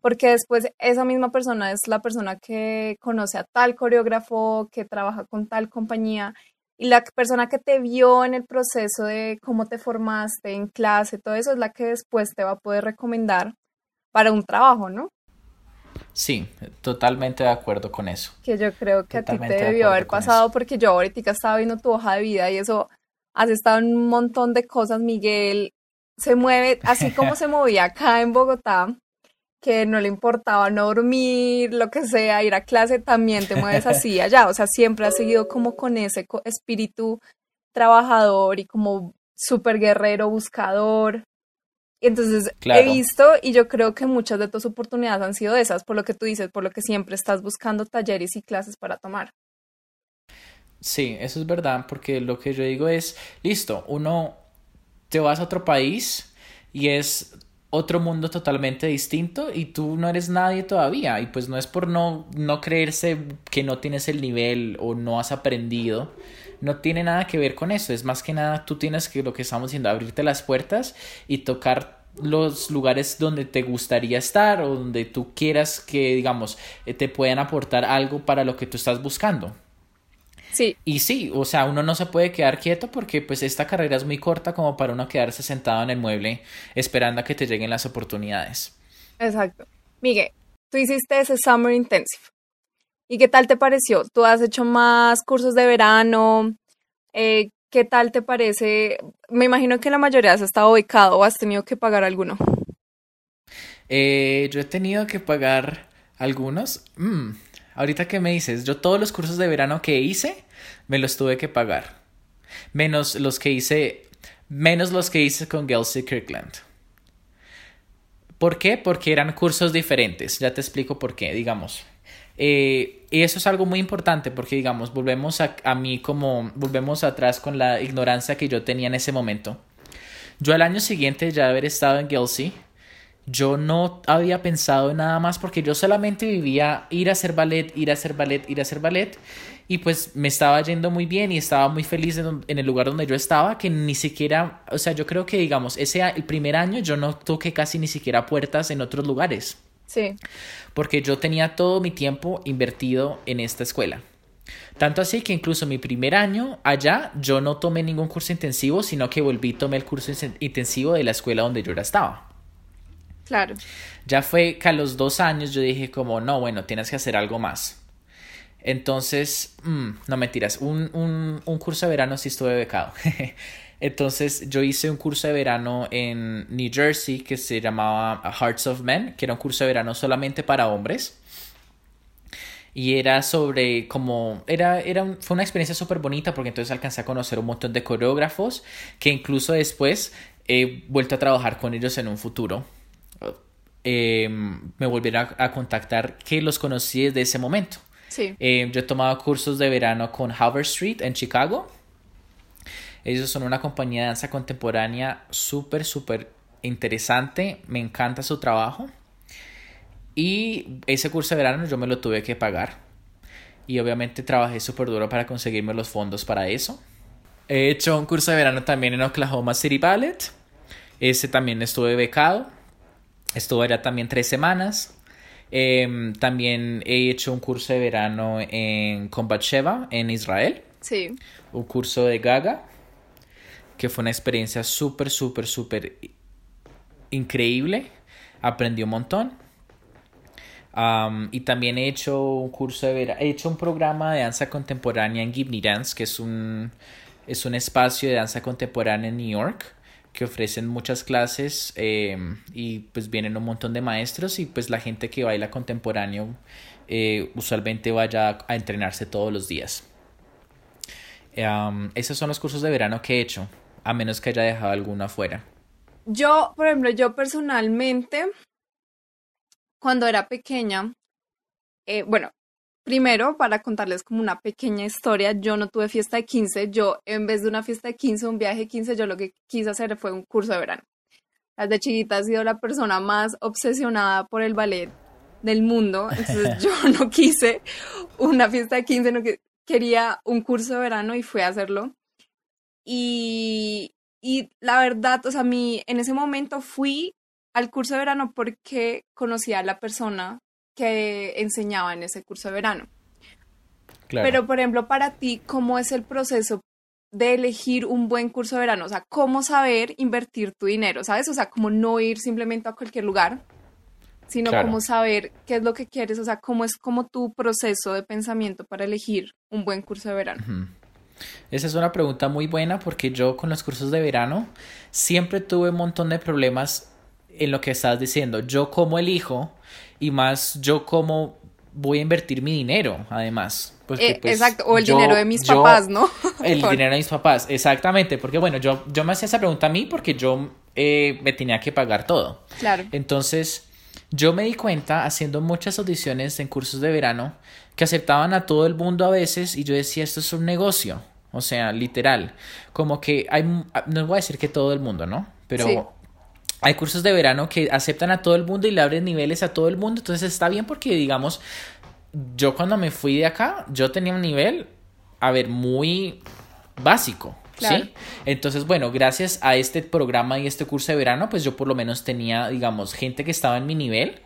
[0.00, 5.24] Porque después esa misma persona es la persona que conoce a tal coreógrafo, que trabaja
[5.24, 6.34] con tal compañía,
[6.78, 11.18] y la persona que te vio en el proceso de cómo te formaste en clase,
[11.18, 13.54] todo eso es la que después te va a poder recomendar
[14.12, 15.08] para un trabajo, ¿no?
[16.12, 16.48] Sí,
[16.80, 18.32] totalmente de acuerdo con eso.
[18.44, 21.78] Que yo creo que a ti te debió haber pasado porque yo ahorita estaba viendo
[21.78, 22.88] tu hoja de vida y eso
[23.34, 25.72] has estado en un montón de cosas, Miguel,
[26.16, 28.96] se mueve así como se movía acá en Bogotá,
[29.60, 33.86] que no le importaba no dormir, lo que sea, ir a clase, también te mueves
[33.86, 34.48] así allá.
[34.48, 37.20] O sea, siempre has seguido como con ese espíritu
[37.72, 41.24] trabajador y como súper guerrero, buscador.
[42.00, 45.82] Y entonces he visto y yo creo que muchas de tus oportunidades han sido esas,
[45.82, 48.98] por lo que tú dices, por lo que siempre estás buscando talleres y clases para
[48.98, 49.30] tomar.
[50.80, 54.36] Sí, eso es verdad, porque lo que yo digo es, listo, uno
[55.08, 56.32] te vas a otro país
[56.72, 57.34] y es
[57.70, 61.20] otro mundo totalmente distinto y tú no eres nadie todavía.
[61.20, 63.18] Y pues no es por no, no creerse
[63.50, 66.12] que no tienes el nivel o no has aprendido,
[66.60, 69.32] no tiene nada que ver con eso, es más que nada tú tienes que lo
[69.32, 70.96] que estamos haciendo, abrirte las puertas
[71.28, 76.94] y tocar los lugares donde te gustaría estar o donde tú quieras que digamos eh,
[76.94, 79.54] te puedan aportar algo para lo que tú estás buscando.
[80.52, 80.76] Sí.
[80.84, 84.04] Y sí, o sea, uno no se puede quedar quieto porque pues esta carrera es
[84.04, 86.42] muy corta como para uno quedarse sentado en el mueble
[86.74, 88.76] esperando a que te lleguen las oportunidades.
[89.18, 89.66] Exacto.
[90.00, 90.30] Miguel,
[90.70, 92.22] tú hiciste ese Summer Intensive.
[93.08, 94.04] ¿Y qué tal te pareció?
[94.12, 96.54] ¿Tú has hecho más cursos de verano?
[97.12, 98.98] Eh, ¿Qué tal te parece?
[99.28, 102.36] Me imagino que la mayoría has estado ubicado o has tenido que pagar alguno.
[103.88, 106.84] Eh, yo he tenido que pagar algunos.
[106.96, 107.30] Mm,
[107.78, 110.44] ahorita que me dices, yo todos los cursos de verano que hice
[110.88, 112.02] me los tuve que pagar.
[112.72, 114.04] Menos los que hice,
[114.48, 116.52] menos los que hice con Gelsey Kirkland.
[118.36, 118.78] ¿Por qué?
[118.78, 120.40] Porque eran cursos diferentes.
[120.40, 121.84] Ya te explico por qué, digamos.
[122.36, 127.04] Eh, y eso es algo muy importante porque, digamos, volvemos a, a mí como, volvemos
[127.04, 129.56] atrás con la ignorancia que yo tenía en ese momento.
[130.40, 132.52] Yo al año siguiente ya haber estado en Gelsey,
[133.30, 137.76] yo no había pensado en nada más porque yo solamente vivía ir a hacer ballet,
[137.76, 139.18] ir a hacer ballet, ir a hacer ballet
[139.68, 143.06] y pues me estaba yendo muy bien y estaba muy feliz en, el lugar donde
[143.06, 146.78] yo estaba que ni siquiera, o sea, yo creo que digamos, ese el primer año
[146.80, 149.58] yo no toqué casi ni siquiera puertas en otros lugares.
[149.86, 150.16] Sí.
[150.74, 154.02] Porque yo tenía todo mi tiempo invertido en esta escuela.
[154.78, 159.10] Tanto así que incluso mi primer año allá yo no tomé ningún curso intensivo, sino
[159.10, 162.28] que volví y tomé el curso intensivo de la escuela donde yo ya estaba.
[163.28, 163.54] Claro.
[164.06, 167.14] Ya fue que a los dos años yo dije como, no, bueno, tienes que hacer
[167.14, 167.78] algo más.
[168.60, 172.92] Entonces, mm, no mentiras, un, un, un curso de verano sí estuve becado.
[173.80, 178.80] Entonces yo hice un curso de verano en New Jersey que se llamaba Hearts of
[178.80, 181.18] Men, que era un curso de verano solamente para hombres.
[182.74, 187.04] Y era sobre como, era, era fue una experiencia súper bonita porque entonces alcancé a
[187.04, 188.64] conocer un montón de coreógrafos
[188.98, 190.12] que incluso después
[190.46, 192.64] he vuelto a trabajar con ellos en un futuro.
[193.90, 197.78] Em, me volvieron a, contactar que los conocí desde ese momento.
[198.08, 198.36] Sí.
[198.38, 201.72] Em, yo he tomado cursos de verano con Harvard Street en Chicago.
[203.02, 207.62] Ellos son una compañía de danza contemporánea súper, súper interesante.
[207.66, 208.90] Me encanta su trabajo.
[210.14, 212.76] Y ese curso de verano yo me lo tuve que pagar.
[213.66, 216.82] Y obviamente trabajé súper duro para conseguirme los fondos para eso.
[217.48, 220.30] He hecho un curso de verano también en Oklahoma City Ballet.
[221.00, 222.57] Ese también estuve becado.
[223.34, 224.94] Estuve allá también tres semanas.
[225.50, 230.62] Em, también he hecho un curso de verano en Kombatsheva, en Israel.
[230.80, 231.16] Sí.
[231.52, 232.64] Un curso de Gaga,
[233.76, 235.96] que fue una experiencia súper, súper, súper
[237.10, 237.90] increíble.
[238.42, 239.32] Aprendí un montón.
[241.32, 245.22] y también he hecho un curso de verano, he hecho un programa de danza contemporánea
[245.22, 246.70] en Gibney Dance, que es un,
[247.26, 249.74] es un espacio de danza contemporánea en New York
[250.18, 254.80] que ofrecen muchas clases em, y pues vienen un montón de maestros y pues la
[254.80, 256.34] gente que baila contemporáneo
[256.88, 259.84] eh, usualmente vaya a entrenarse todos los días.
[261.94, 263.48] esos son los cursos de verano que he hecho,
[263.84, 265.44] a menos que haya dejado alguno afuera.
[266.04, 268.26] Yo, por ejemplo, yo personalmente,
[269.78, 270.94] cuando era pequeña,
[271.86, 272.32] eh, bueno,
[272.88, 277.26] Primero, para contarles como una pequeña historia, yo no tuve fiesta de 15, yo en
[277.26, 279.98] vez de una fiesta de 15, un viaje de 15, yo lo que quise hacer
[279.98, 280.82] fue un curso de verano.
[281.58, 284.90] Desde chiquita he sido la persona más obsesionada por el ballet
[285.42, 287.60] del mundo, entonces yo no quise
[288.16, 291.94] una fiesta de 15, no que quería un curso de verano y fui a hacerlo.
[292.86, 297.14] Y, y la verdad, o sea, a mí en ese momento fui
[297.52, 300.40] al curso de verano porque conocía a la persona
[300.78, 302.86] que enseñaba en ese curso de verano.
[304.08, 306.60] Pero, por ejemplo, para ti, ¿cómo es el proceso
[307.10, 308.84] de elegir un buen curso de verano?
[308.84, 311.02] O sea, ¿cómo saber invertir tu dinero?
[311.02, 311.28] ¿Sabes?
[311.28, 313.40] O sea, como no ir simplemente a cualquier lugar,
[314.28, 316.20] sino cómo saber qué es lo que quieres.
[316.20, 320.14] O sea, cómo es como tu proceso de pensamiento para elegir un buen curso de
[320.14, 320.68] verano.
[321.50, 324.46] Esa es una pregunta muy buena porque yo con los cursos de verano
[324.92, 326.92] siempre tuve un montón de problemas
[327.28, 328.40] en lo que estás diciendo.
[328.40, 329.52] Yo como elijo
[330.00, 331.38] y más yo cómo
[331.72, 333.74] voy a invertir mi dinero, además.
[333.98, 336.10] Eh, pues, exacto, o el dinero de mis papás, ¿no?
[336.44, 339.70] el dinero de mis papás, exactamente, porque bueno, yo, yo me hacía esa pregunta a
[339.70, 342.42] mí porque yo eh, me tenía que pagar todo.
[342.58, 342.84] Claro.
[342.92, 343.68] Entonces,
[344.10, 347.34] yo me di cuenta haciendo muchas audiciones en cursos de verano
[347.76, 351.00] que aceptaban a todo el mundo a veces y yo decía, esto es un negocio.
[351.30, 352.34] O sea, literal.
[352.72, 355.26] Como que hay, no voy a decir que todo el mundo, ¿no?
[355.46, 355.94] Pero
[356.60, 359.54] hay cursos de verano que aceptan a todo el mundo y le abren niveles a
[359.54, 360.00] todo el mundo.
[360.00, 361.40] Entonces está bien porque, digamos,
[362.36, 364.66] yo cuando me fui de acá, yo tenía un nivel,
[365.20, 366.20] a ver, muy
[366.82, 367.36] básico.
[367.58, 367.92] ¿Sí?
[368.24, 371.74] Entonces, bueno, gracias a este programa y este curso de verano, pues yo por lo
[371.74, 374.20] menos tenía, digamos, gente que estaba en mi nivel,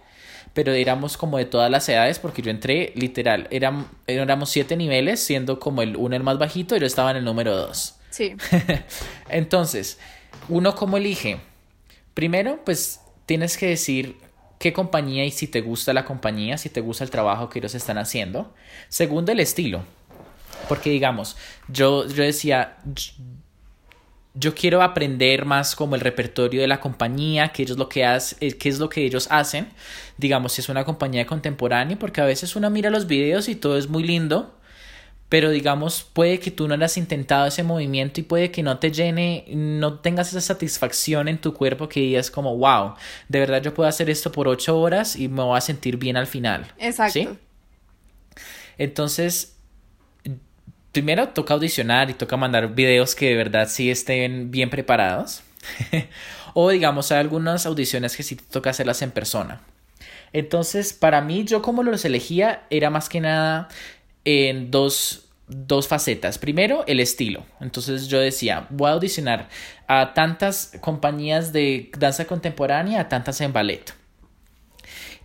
[0.53, 5.19] pero éramos como de todas las edades, porque yo entré literal, eran, éramos siete niveles,
[5.21, 7.97] siendo como el uno el más bajito y yo estaba en el número dos.
[8.11, 8.37] Sí.
[9.31, 9.99] Entonces,
[10.51, 11.41] uno como elige
[12.15, 14.17] Primero, pues tienes que decir,
[14.63, 17.75] qué compañía y si te gusta la compañía, si te gusta el trabajo que ellos
[17.75, 18.55] están haciendo.
[18.89, 19.83] Segundo, el estilo.
[20.69, 22.77] Porque digamos, yo, yo decía,
[24.35, 28.69] yo quiero aprender más como el repertorio de la compañía, qué lo que eh, qué
[28.69, 29.69] es lo que ellos hacen.
[30.17, 33.77] Digamos, si es una compañía contemporánea, porque a veces uno mira los videos y todo
[33.77, 34.55] es muy lindo,
[35.33, 38.91] pero digamos, puede que tú no hayas intentado ese movimiento y puede que no te
[38.91, 42.97] llene, no tengas esa satisfacción en tu cuerpo que digas como, wow,
[43.31, 46.19] de verdad yo puedo hacer esto por ocho horas y me voy a sentir bien
[46.19, 46.71] al final.
[46.77, 47.39] Exacto.
[48.77, 49.57] Entonces,
[50.93, 55.43] primero toca audicionar y toca mandar videos que de verdad sí estén bien preparados.
[56.53, 59.63] o digamos, hay algunas audiciones que sí toca hacerlas en persona.
[60.35, 63.71] Entonces, para mí, yo como los elegía era más que nada
[64.25, 66.39] en dos, dos facetas.
[66.39, 67.45] Primero, el estilo.
[67.61, 69.49] Entonces yo decía, voy a audicionar
[69.87, 73.95] a tantas compañías de danza contemporánea, a tantas en ballet.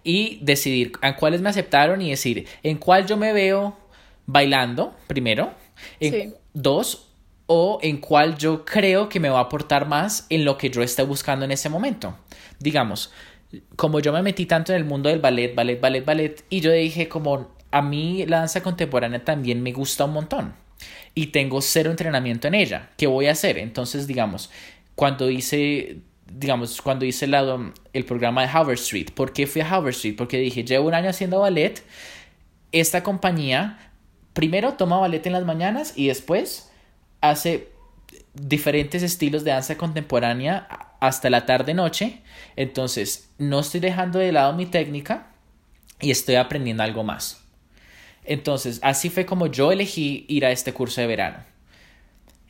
[0.04, 3.78] Y decidir a cuáles me aceptaron y decir en cuál yo me veo
[4.26, 5.54] bailando, primero.
[6.00, 7.08] En Dos,
[7.48, 10.84] o en cuál yo creo que me va a aportar más en lo que yo
[10.84, 12.16] esté buscando en ese momento.
[12.60, 13.12] Digamos,
[13.76, 16.72] como yo me metí tanto en el mundo del ballet, ballet, ballet, ballet, y yo
[16.72, 20.54] dije como a mí la danza contemporánea también me gusta un montón
[21.14, 22.90] y tengo cero entrenamiento en ella.
[22.98, 23.58] ¿Qué voy a hacer?
[23.58, 24.52] Entonces, digamos,
[24.96, 25.98] cuando hice,
[26.32, 27.36] digamos, cuando hice el,
[27.94, 30.16] el programa de Howard Street, ¿por qué fui a Howard Street?
[30.16, 31.84] Porque dije, llevo un año haciendo ballet,
[32.72, 33.92] esta compañía
[34.34, 36.72] primero toma ballet en las mañanas y después
[37.22, 37.70] hace
[38.36, 40.68] diferentes estilos de danza contemporánea
[41.00, 42.22] hasta la tarde-noche.
[42.56, 45.32] Entonces, no estoy dejando de lado mi técnica
[46.00, 47.47] y estoy aprendiendo algo más.
[48.28, 51.38] Entonces, así fue como yo elegí ir a este curso de verano.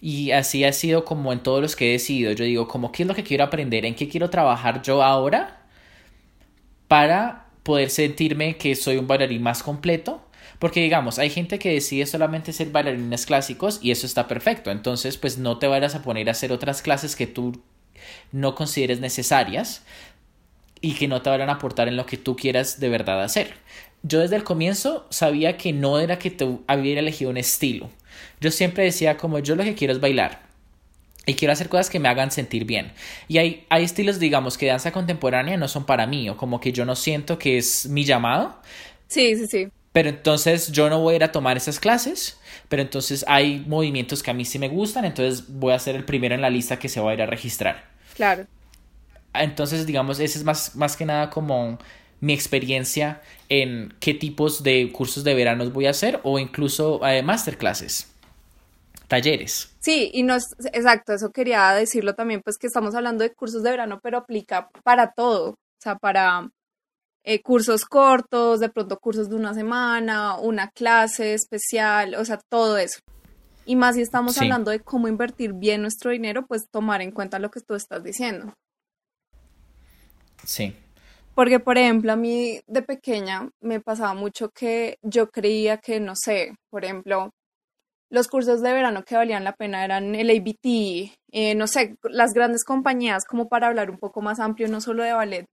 [0.01, 2.31] Y así ha sido como en todos los que he decidido.
[2.31, 3.85] Yo digo, como, ¿qué es lo que quiero aprender?
[3.85, 5.65] ¿En qué quiero trabajar yo ahora?
[6.87, 10.23] Para poder sentirme que soy un bailarín más completo.
[10.59, 14.71] Porque digamos, hay gente que decide solamente ser bailarines clásicos y eso está perfecto.
[14.71, 17.61] Entonces, pues no te vayas a poner a hacer otras clases que tú
[18.31, 19.83] no consideres necesarias
[20.81, 23.55] y que no te vayan a aportar en lo que tú quieras de verdad hacer
[24.07, 27.89] yo desde el comienzo sabía que no era que te hubiera elegido un estilo.
[28.39, 30.47] Yo siempre decía como yo lo que quiero es bailar.
[31.25, 32.93] Y quiero hacer cosas que me hagan sentir bien.
[33.27, 36.71] Y hay, hay estilos, digamos, que danza contemporánea no son para mí, o como que
[36.71, 38.55] yo no siento que es mi llamado.
[39.07, 39.67] Sí, sí, sí.
[39.91, 42.39] Pero entonces yo no voy a ir a tomar esas clases,
[42.69, 46.05] pero entonces hay movimientos que a mí sí me gustan, entonces voy a ser el
[46.05, 47.83] primero en la lista que se va a ir a registrar.
[48.15, 48.45] Claro.
[49.33, 51.77] Entonces, digamos, ese es más, más que nada como
[52.19, 57.21] mi experiencia en qué tipos de cursos de verano voy a hacer o incluso eh,
[57.21, 58.11] masterclasses,
[59.07, 59.75] talleres.
[59.79, 63.63] Sí, y no es exacto, eso quería decirlo también, pues que estamos hablando de cursos
[63.63, 66.49] de verano, pero aplica para todo, o sea, para
[67.23, 72.77] eh, cursos cortos, de pronto cursos de una semana, una clase especial, o sea, todo
[72.77, 72.99] eso.
[73.65, 77.37] Y más si estamos hablando de cómo invertir bien nuestro dinero, pues tomar en cuenta
[77.37, 78.53] lo que tú estás diciendo.
[80.45, 80.73] Sí,
[81.37, 86.15] porque, por ejemplo, a mí de pequeña me pasaba mucho que yo creía que, no
[86.15, 87.29] sé, por ejemplo,
[88.09, 92.33] los cursos de verano que valían la pena eran el ABT, eh, no sé, las
[92.33, 95.45] grandes compañías, como para hablar un poco más amplio, no solo de ballet,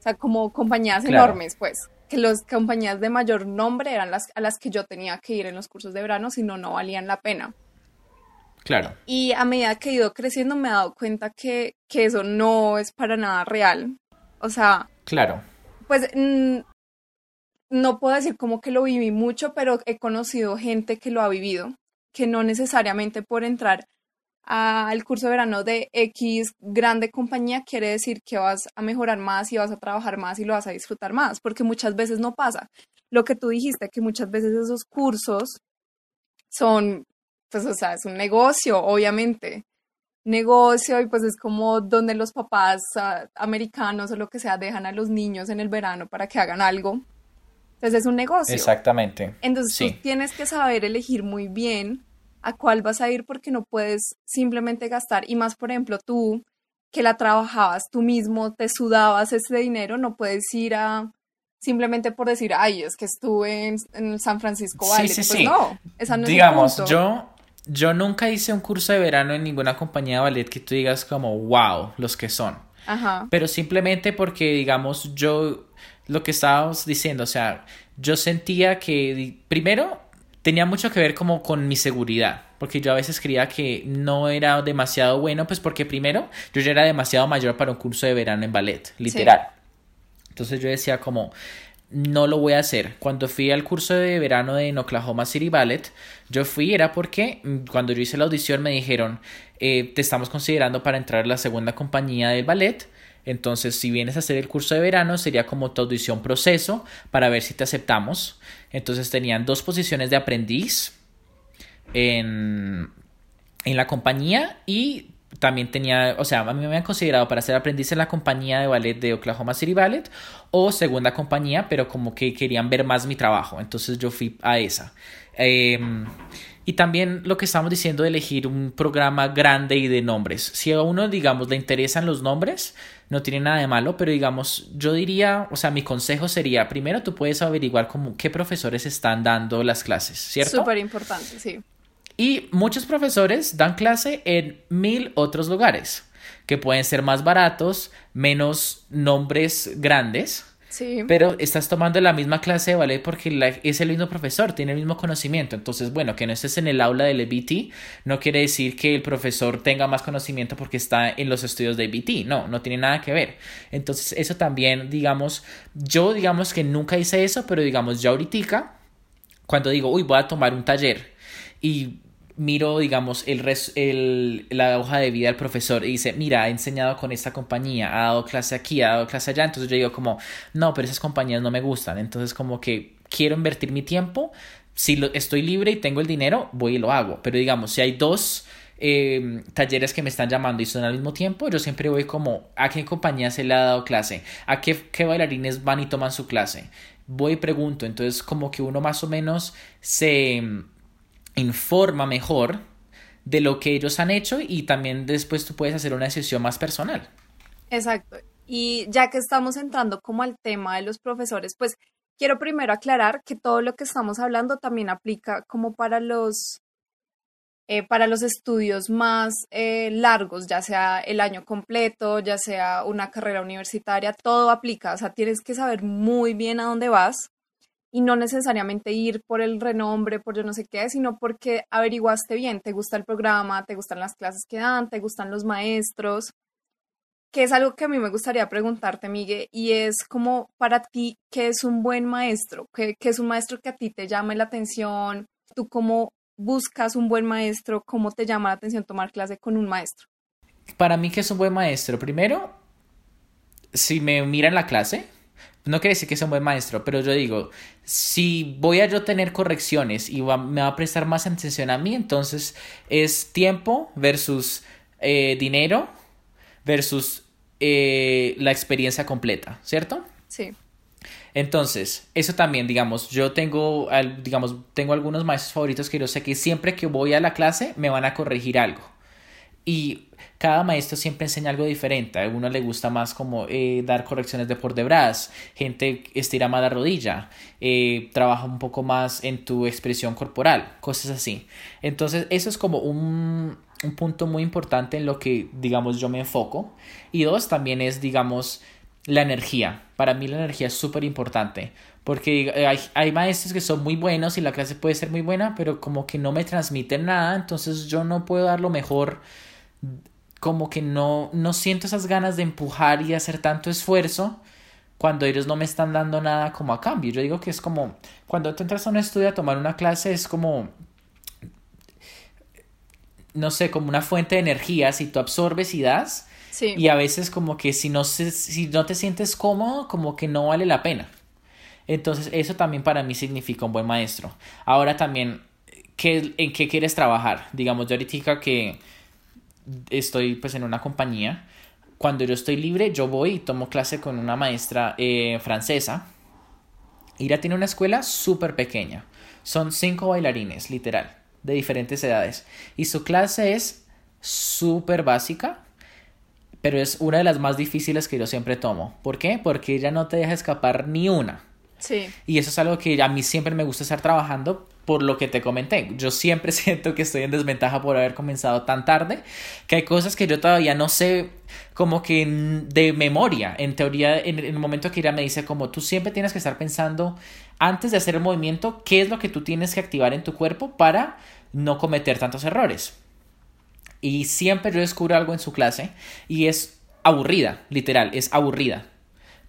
[0.00, 4.40] o sea, como compañías enormes, pues, que las compañías de mayor nombre eran las a
[4.40, 7.06] las que yo tenía que ir en los cursos de verano, si no, no valían
[7.06, 7.54] la pena.
[8.64, 8.94] Claro.
[9.06, 12.78] Y a medida que he ido creciendo me he dado cuenta que, que eso no
[12.78, 13.96] es para nada real.
[14.40, 15.42] O sea, Claro.
[15.88, 16.08] Pues
[17.68, 21.28] no puedo decir como que lo viví mucho, pero he conocido gente que lo ha
[21.28, 21.74] vivido,
[22.14, 23.86] que no necesariamente por entrar
[24.44, 29.52] al curso de verano de X grande compañía quiere decir que vas a mejorar más
[29.52, 32.36] y vas a trabajar más y lo vas a disfrutar más, porque muchas veces no
[32.36, 32.68] pasa.
[33.10, 35.58] Lo que tú dijiste, que muchas veces esos cursos
[36.48, 37.02] son,
[37.50, 39.64] pues, o sea, es un negocio, obviamente
[40.24, 44.86] negocio y pues es como donde los papás ah, americanos o lo que sea dejan
[44.86, 47.00] a los niños en el verano para que hagan algo.
[47.74, 48.54] Entonces es un negocio.
[48.54, 49.34] Exactamente.
[49.40, 52.04] Entonces tú tienes que saber elegir muy bien
[52.42, 55.24] a cuál vas a ir porque no puedes simplemente gastar.
[55.28, 56.44] Y más, por ejemplo, tú
[56.90, 61.10] que la trabajabas tú mismo, te sudabas ese dinero, no puedes ir a
[61.60, 65.08] simplemente por decir, ay, es que estuve en, San Francisco Valley.
[65.08, 67.29] Sí, sí, pues no, esa no Digamos, es yo
[67.72, 71.04] yo nunca hice un curso de verano en ninguna compañía de ballet que tú digas
[71.04, 72.58] como, wow, los que son.
[72.84, 73.28] Ajá.
[73.30, 75.68] Pero simplemente porque, digamos, yo,
[76.08, 77.64] lo que estábamos diciendo, o sea,
[77.96, 80.00] yo sentía que, primero,
[80.42, 84.28] tenía mucho que ver como con mi seguridad, porque yo a veces creía que no
[84.28, 88.14] era demasiado bueno, pues porque primero, yo ya era demasiado mayor para un curso de
[88.14, 89.48] verano en ballet, literal.
[90.30, 91.32] Entonces yo decía como,
[91.90, 92.94] no lo voy a hacer.
[92.98, 95.92] Cuando fui al curso de verano de Oklahoma City Ballet,
[96.28, 99.20] yo fui, era porque mm, cuando yo hice la audición me dijeron,
[99.58, 102.88] eh, te estamos considerando para entrar a la segunda compañía del ballet.
[103.26, 107.28] Entonces, si vienes a hacer el curso de verano, sería como tu audición proceso para
[107.28, 108.40] ver si te aceptamos.
[108.70, 110.94] Entonces, tenían dos posiciones de aprendiz
[111.92, 112.88] en,
[113.64, 117.54] en la compañía y también tenía, o sea, a mí me habían considerado para ser
[117.54, 120.10] aprendiz en la compañía de ballet de Oklahoma City Ballet
[120.50, 124.58] o segunda compañía, pero como que querían ver más mi trabajo, entonces yo fui a
[124.58, 124.92] esa.
[125.34, 126.06] Em,
[126.66, 130.42] y también lo que estamos diciendo de elegir un programa grande y de nombres.
[130.42, 132.74] Si a uno, digamos, le interesan los nombres,
[133.08, 137.02] no tiene nada de malo, pero digamos, yo diría, o sea, mi consejo sería, primero
[137.02, 140.58] tú puedes averiguar como qué profesores están dando las clases, ¿cierto?
[140.58, 141.60] Súper importante, sí.
[142.20, 146.04] Y muchos profesores dan clase en mil otros lugares,
[146.44, 150.44] que pueden ser más baratos, menos nombres grandes.
[150.68, 151.02] Sí.
[151.08, 154.78] Pero estás tomando la misma clase de ballet porque es el mismo profesor, tiene el
[154.78, 155.56] mismo conocimiento.
[155.56, 157.72] Entonces, bueno, que no estés en el aula del EBT
[158.04, 161.84] no quiere decir que el profesor tenga más conocimiento porque está en los estudios de
[161.84, 162.26] EBT.
[162.26, 163.38] No, no tiene nada que ver.
[163.70, 165.42] Entonces, eso también, digamos,
[165.72, 168.74] yo digamos que nunca hice eso, pero digamos, ya ahorita,
[169.46, 171.18] cuando digo, uy, voy a tomar un taller
[171.62, 172.00] y
[172.40, 176.96] miro, digamos, el, el la hoja de vida del profesor y dice, mira, ha enseñado
[176.96, 180.18] con esta compañía, ha dado clase aquí, ha dado clase allá, entonces yo digo como,
[180.54, 184.32] no, pero esas compañías no me gustan, entonces como que quiero invertir mi tiempo,
[184.74, 187.82] si lo, estoy libre y tengo el dinero, voy y lo hago, pero digamos, si
[187.82, 188.46] hay dos...
[188.82, 192.48] Eh, talleres que me están llamando y son al mismo tiempo, yo siempre voy como
[192.56, 196.10] a qué compañía se le ha dado clase, a qué, qué bailarines van y toman
[196.10, 196.70] su clase.
[197.06, 200.42] Voy y pregunto, entonces como que uno más o menos se,
[201.40, 202.60] informa mejor
[203.24, 206.58] de lo que ellos han hecho y también después tú puedes hacer una decisión más
[206.58, 207.08] personal.
[207.70, 208.16] Exacto.
[208.46, 211.76] Y ya que estamos entrando como al tema de los profesores, pues
[212.18, 216.60] quiero primero aclarar que todo lo que estamos hablando también aplica como para los
[217.68, 223.12] eh, para los estudios más eh, largos, ya sea el año completo, ya sea una
[223.12, 224.92] carrera universitaria, todo aplica.
[224.92, 227.30] O sea, tienes que saber muy bien a dónde vas
[227.92, 232.36] y no necesariamente ir por el renombre, por yo no sé qué, sino porque averiguaste
[232.36, 236.32] bien, te gusta el programa, te gustan las clases que dan, te gustan los maestros,
[237.32, 241.16] que es algo que a mí me gustaría preguntarte, Miguel, y es como para ti,
[241.30, 242.66] ¿qué es un buen maestro?
[242.74, 245.26] ¿Qué, es un maestro que a ti te llame la atención?
[245.54, 247.82] ¿Tú cómo buscas un buen maestro?
[247.84, 250.06] ¿Cómo te llama la atención tomar clase con un maestro?
[250.76, 251.98] Para mí, ¿qué es un buen maestro?
[251.98, 252.52] Primero,
[253.72, 255.06] si me mira en la clase,
[255.64, 257.50] no quiere decir que sea un buen maestro, pero yo digo,
[257.84, 261.94] si voy a yo tener correcciones y me va a prestar más atención a mí,
[261.94, 262.56] entonces
[262.88, 264.62] es tiempo versus
[265.00, 265.88] eh, dinero
[266.64, 267.24] versus
[267.58, 270.04] eh, la experiencia completa, ¿cierto?
[270.28, 270.52] Sí.
[271.34, 273.88] Entonces, eso también, digamos, yo tengo,
[274.22, 277.72] digamos, tengo algunos maestros favoritos que yo sé que siempre que voy a la clase
[277.76, 278.82] me van a corregir algo.
[279.64, 280.08] Y
[280.40, 282.18] cada maestro siempre enseña algo diferente.
[282.18, 286.62] A uno le gusta más como eh, dar correcciones de por detrás, gente estira más
[286.62, 287.28] la rodilla,
[287.60, 291.46] eh, trabaja un poco más en tu expresión corporal, cosas así.
[291.82, 296.20] Entonces, eso es como un, un punto muy importante en lo que, digamos, yo me
[296.20, 296.72] enfoco.
[297.12, 298.62] Y dos, también es, digamos,
[299.04, 299.82] la energía.
[299.96, 301.72] Para mí la energía es súper importante.
[302.02, 305.54] Porque hay, hay, maestros que son muy buenos y la clase puede ser muy buena,
[305.54, 309.20] pero como que no me transmiten nada, entonces yo no puedo dar lo mejor
[310.40, 314.40] como que no, no siento esas ganas de empujar y hacer tanto esfuerzo
[314.96, 317.12] cuando ellos no me están dando nada como a cambio.
[317.12, 320.12] Yo digo que es como, cuando tú entras a un estudio a tomar una clase,
[320.12, 320.68] es como,
[323.34, 326.26] no sé, como una fuente de energía, si tú absorbes y das,
[326.60, 330.48] y a veces como que si no, si no te sientes cómodo, como que no
[330.48, 331.08] vale la pena.
[331.86, 334.32] Entonces eso también para mí significa un buen maestro.
[334.64, 335.42] Ahora también,
[335.96, 337.48] ¿qué, ¿en qué quieres trabajar?
[337.52, 338.78] Digamos, yo ahorita que
[339.90, 341.46] estoy pues en una compañía,
[342.00, 346.06] cuando yo estoy libre, yo voy y tomo clase con una maestra eh, francesa.
[347.18, 349.04] Ira tiene una escuela súper pequeña.
[349.42, 352.46] Son cinco bailarines, literal, de diferentes edades.
[352.76, 353.84] Y su clase es
[354.20, 355.58] súper básica,
[356.62, 358.98] pero es una de las más difíciles que yo siempre tomo.
[359.02, 359.38] ¿Por qué?
[359.42, 361.44] Porque ella no te deja escapar ni una.
[361.78, 362.08] Sí.
[362.26, 365.28] Y eso es algo que a mí siempre me gusta estar trabajando por lo que
[365.28, 365.90] te comenté.
[365.96, 369.22] Yo siempre siento que estoy en desventaja por haber comenzado tan tarde,
[369.66, 371.30] que hay cosas que yo todavía no sé
[371.74, 373.54] como que de memoria.
[373.58, 376.58] En teoría, en el momento que ella me dice como tú siempre tienes que estar
[376.58, 377.16] pensando
[377.58, 380.34] antes de hacer el movimiento, qué es lo que tú tienes que activar en tu
[380.34, 381.18] cuerpo para
[381.52, 382.94] no cometer tantos errores.
[384.00, 385.90] Y siempre yo descubro algo en su clase
[386.26, 388.89] y es aburrida, literal, es aburrida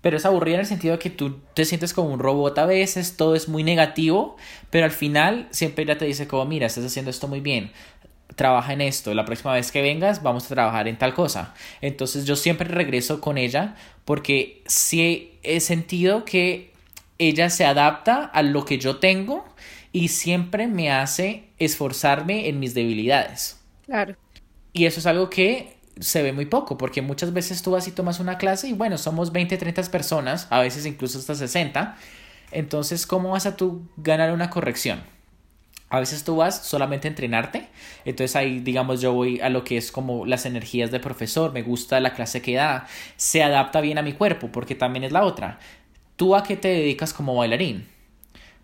[0.02, 2.66] pero es aburrida en el sentido de que tú te sientes como un robot a
[2.66, 4.36] veces, todo es muy negativo,
[4.70, 7.72] pero al final siempre ella te dice como, mira, estás haciendo esto muy bien,
[8.36, 11.54] trabaja en esto, la próxima vez que vengas vamos a trabajar en tal cosa.
[11.82, 13.76] Entonces yo siempre regreso con ella
[14.06, 16.72] porque sí he sentido que
[17.20, 19.46] ella se adapta a lo que yo tengo
[19.92, 23.60] y siempre me hace esforzarme en mis debilidades.
[23.86, 24.16] Claro.
[24.74, 27.92] Y eso es algo que se ve muy poco, porque muchas veces tú vas y
[27.92, 31.98] tomas una clase y bueno, somos 20, 30 personas, a veces incluso hasta 60.
[32.52, 35.02] Entonces, ¿cómo vas a tú ganar una corrección?
[35.90, 37.68] A veces tú vas solamente a entrenarte,
[38.06, 41.64] entonces ahí digamos yo voy a lo que es como las energías de profesor, me
[41.64, 42.88] gusta la clase que da,
[43.18, 45.60] se adapta bien a mi cuerpo, porque también es la otra.
[46.16, 47.88] ¿Tú a qué te dedicas como bailarín?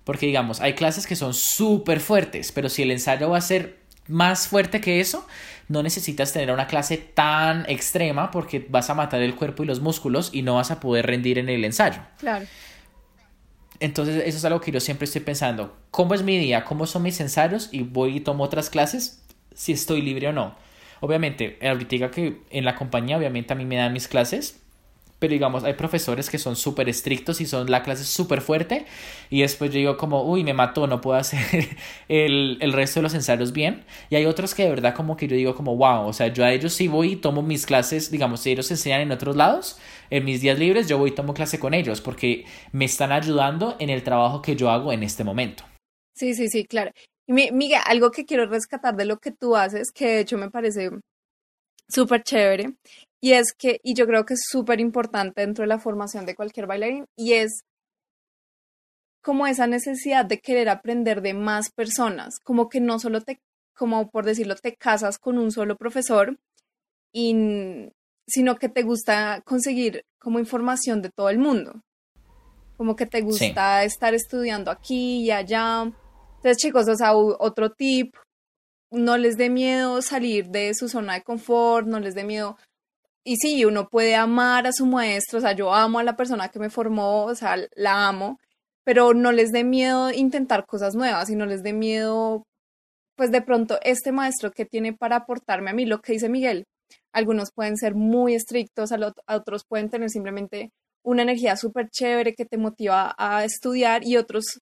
[0.06, 3.78] Porque digamos, hay clases que son súper fuertes, pero si el ensayo va a ser
[4.08, 5.28] más fuerte que eso,
[5.68, 9.82] no necesitas tener una clase tan extrema porque vas a matar el cuerpo y los
[9.82, 12.01] músculos y no vas a poder rendir en el ensayo.
[12.18, 12.45] Claro.
[13.80, 15.78] Entonces, eso es algo que yo siempre estoy pensando.
[15.91, 16.64] ¿Cómo es mi día?
[16.64, 17.70] ¿Cómo son mis ensayos?
[17.72, 20.55] Y voy y tomo otras clases si estoy libre o no.
[20.99, 24.60] Obviamente, ahorita que en la compañía, obviamente a mí me dan mis clases,
[25.20, 28.86] pero digamos, hay profesores que son súper estrictos y son la clase súper fuerte
[29.30, 31.68] y después yo digo como, uy, me mató, no puedo hacer
[32.07, 33.84] el, el, resto de los ensayos bien.
[34.09, 36.45] Y hay otros que de verdad como que yo digo como, wow, o sea, yo
[36.45, 39.80] a ellos sí voy y tomo mis clases, digamos, si ellos enseñan en otros lados,
[40.09, 43.76] en mis días libres, yo voy y tomo clase con ellos porque me están ayudando
[43.80, 45.63] en el trabajo que yo hago en este momento.
[46.13, 46.91] Sí, sí, sí, claro.
[47.28, 50.89] Miguel, algo que quiero rescatar de lo que tú haces, que de hecho me parece
[51.89, 52.74] súper chévere,
[53.22, 56.36] y es que, y yo creo que es súper importante dentro de la formación de
[56.36, 57.61] cualquier bailarín, y es
[59.22, 63.39] como esa necesidad de querer aprender de más personas, como que no solo te,
[63.76, 66.38] como por decirlo, te casas con un solo profesor,
[67.13, 67.89] y,
[68.28, 71.82] sino que te gusta conseguir como información de todo el mundo,
[72.78, 75.82] como que te gusta estar estudiando aquí y allá.
[75.82, 78.15] Entonces, chicos, o sea, otro tip,
[78.91, 82.57] no les dé miedo salir de su zona de confort, no les dé miedo
[83.28, 86.48] y sí, uno puede amar a su maestro, o sea, yo amo a la persona
[86.48, 88.40] que me formó, o sea, la amo,
[88.86, 92.46] pero no les dé miedo intentar cosas nuevas y no les dé miedo,
[93.18, 96.68] pues de pronto, este maestro que tiene para aportarme a mí, lo que dice Miguel,
[97.12, 100.72] algunos pueden ser muy estrictos, a, otros pueden tener simplemente
[101.04, 104.62] una energía súper chévere que te motiva a estudiar y otros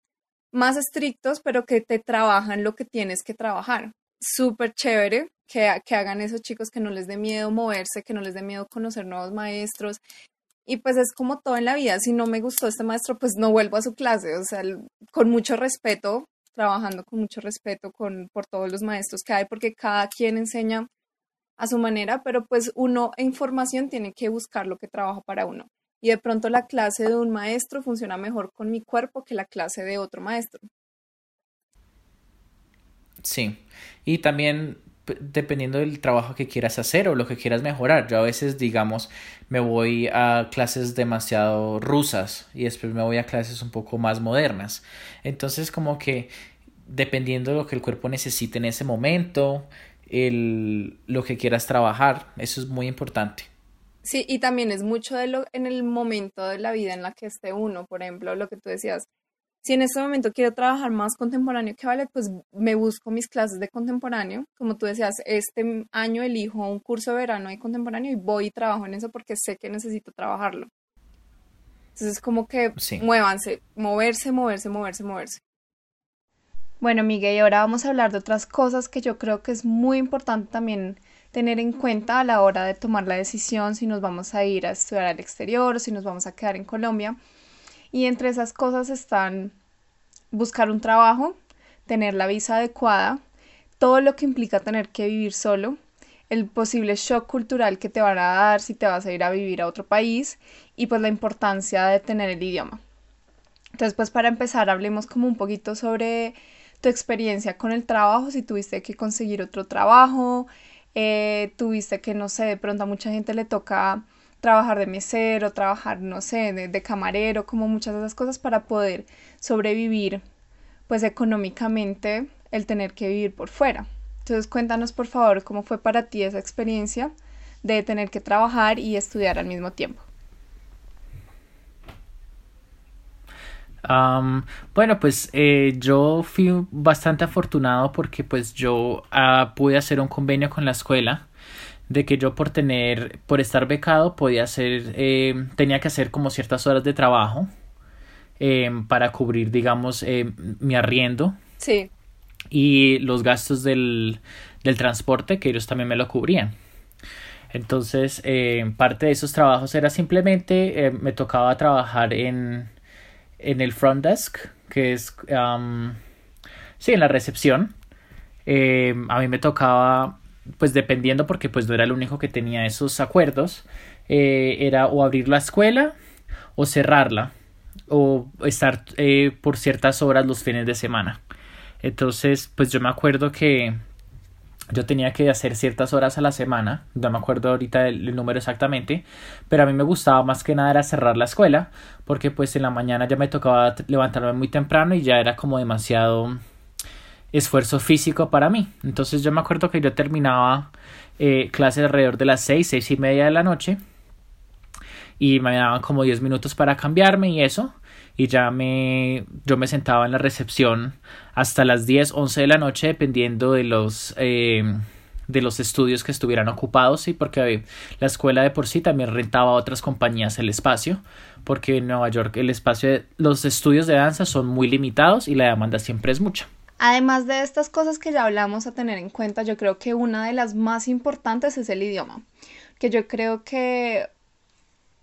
[0.52, 3.92] más estrictos, pero que te trabajan lo que tienes que trabajar.
[4.28, 8.22] Súper chévere que, que hagan esos chicos, que no les dé miedo moverse, que no
[8.22, 9.98] les dé miedo conocer nuevos maestros.
[10.66, 13.34] Y pues es como todo en la vida, si no me gustó este maestro, pues
[13.38, 14.64] no vuelvo a su clase, o sea,
[15.12, 19.76] con mucho respeto, trabajando con mucho respeto con, por todos los maestros que hay, porque
[19.76, 20.88] cada quien enseña
[21.58, 25.46] a su manera, pero pues uno en formación tiene que buscar lo que trabaja para
[25.46, 25.68] uno.
[26.02, 29.46] Y de pronto la clase de un maestro funciona mejor con mi cuerpo que la
[29.46, 30.62] clase de otro maestro.
[33.26, 33.58] Sí,
[34.06, 34.78] y también
[35.20, 38.08] dependiendo del trabajo que quieras hacer o lo que quieras mejorar.
[38.08, 39.10] Yo a veces, digamos,
[39.50, 44.20] me voy a clases demasiado rusas y después me voy a clases un poco más
[44.20, 44.84] modernas.
[45.24, 46.30] Entonces, como que
[46.88, 49.68] dependiendo de lo que el cuerpo necesite en ese momento,
[50.08, 53.44] el, lo que quieras trabajar, eso es muy importante.
[54.02, 57.12] Sí, y también es mucho de lo en el momento de la vida en la
[57.12, 59.08] que esté uno, por ejemplo, lo que tú decías,
[59.66, 63.60] si en este momento quiero trabajar más contemporáneo que ballet, pues me busco mis clases
[63.60, 64.46] de contemporáneo.
[64.60, 68.52] Como tú decías, este año elijo un curso de verano de contemporáneo y voy y
[68.52, 70.68] trabajo en eso porque sé que necesito trabajarlo.
[71.86, 75.40] Entonces es como que muévanse, moverse, moverse, moverse, moverse.
[76.80, 79.66] Bueno, Miguel, y ahora vamos a hablar de otras cosas que yo creo que es
[79.66, 81.00] muy importante también
[81.32, 84.68] tener en cuenta a la hora de tomar la decisión si nos vamos a ir
[84.68, 87.18] a estudiar al exterior o si nos vamos a quedar en Colombia.
[87.96, 89.54] Y entre esas cosas están
[90.30, 91.34] buscar un trabajo,
[91.86, 93.20] tener la visa adecuada,
[93.78, 95.78] todo lo que implica tener que vivir solo,
[96.30, 99.30] el posible shock cultural que te van a dar si te vas a ir a
[99.30, 100.40] vivir a otro país
[100.76, 102.82] y pues la importancia de tener el idioma.
[103.72, 106.34] Entonces pues para empezar hablemos como un poquito sobre
[106.82, 110.48] tu experiencia con el trabajo, si tuviste que conseguir otro trabajo,
[110.96, 114.04] eh, tuviste que no sé, de pronto a mucha gente le toca
[114.46, 119.08] trabajar de mesero, trabajar, no sé, de, camarero, como muchas de esas cosas para poder
[119.40, 120.22] sobrevivir,
[120.88, 123.88] pues económicamente, el tener que vivir por fuera.
[124.20, 127.10] Entonces cuéntanos por favor cómo fue para ti esa experiencia
[127.64, 130.04] de tener que trabajar y estudiar al mismo tiempo.
[134.76, 140.52] bueno, pues eh, yo fui bastante afortunado porque pues yo ah, pude hacer un convenio
[140.52, 141.28] con la escuela
[141.90, 146.30] de que yo por tener, por estar becado, podía hacer, eh, tenía que hacer como
[146.30, 147.48] ciertas horas de trabajo
[148.40, 151.36] eh, para cubrir, digamos, eh, mi arriendo.
[151.58, 151.92] Sí.
[152.50, 154.20] Y los gastos del,
[154.64, 156.54] del transporte, que ellos también me lo cubrían.
[157.54, 158.22] Entonces,
[158.76, 162.68] parte de esos trabajos era simplemente, me tocaba trabajar en,
[163.40, 164.38] en el front desk,
[164.70, 165.16] que es,
[166.80, 167.74] sí, en la recepción.
[168.46, 170.20] a mí me tocaba
[170.58, 173.66] pues dependiendo porque pues no era el único que tenía esos acuerdos,
[174.08, 175.94] eh, era o abrir la escuela
[176.56, 177.32] o cerrarla
[177.88, 181.22] o estar eh, por ciertas horas los fines de semana.
[181.82, 183.76] Entonces, pues yo me acuerdo que
[184.72, 188.40] yo tenía que hacer ciertas horas a la semana, no me acuerdo ahorita el, número
[188.40, 189.06] exactamente,
[189.48, 191.70] pero a mí me gustaba más que nada era cerrar la escuela,
[192.06, 195.60] porque pues en la mañana ya me tocaba levantarme muy temprano y ya era como
[195.60, 196.38] demasiado
[197.32, 198.68] esfuerzo físico para mí.
[198.84, 200.72] Entonces yo me acuerdo que yo terminaba
[201.20, 203.78] eh, clases alrededor de las seis, seis y media de la noche
[205.20, 207.74] y me daban como diez minutos para cambiarme y eso
[208.18, 210.94] y ya me yo me sentaba en la recepción
[211.34, 214.64] hasta las diez, once de la noche dependiendo de los eh,
[215.28, 217.64] de los estudios que estuvieran ocupados y porque
[218.00, 221.00] la escuela de por sí también rentaba a otras compañías el espacio
[221.44, 225.46] porque en Nueva York el espacio los estudios de danza son muy limitados y la
[225.46, 226.48] demanda siempre es mucha.
[226.78, 230.28] Además de estas cosas que ya hablamos a tener en cuenta, yo creo que una
[230.28, 232.24] de las más importantes es el idioma,
[232.80, 234.10] que yo creo que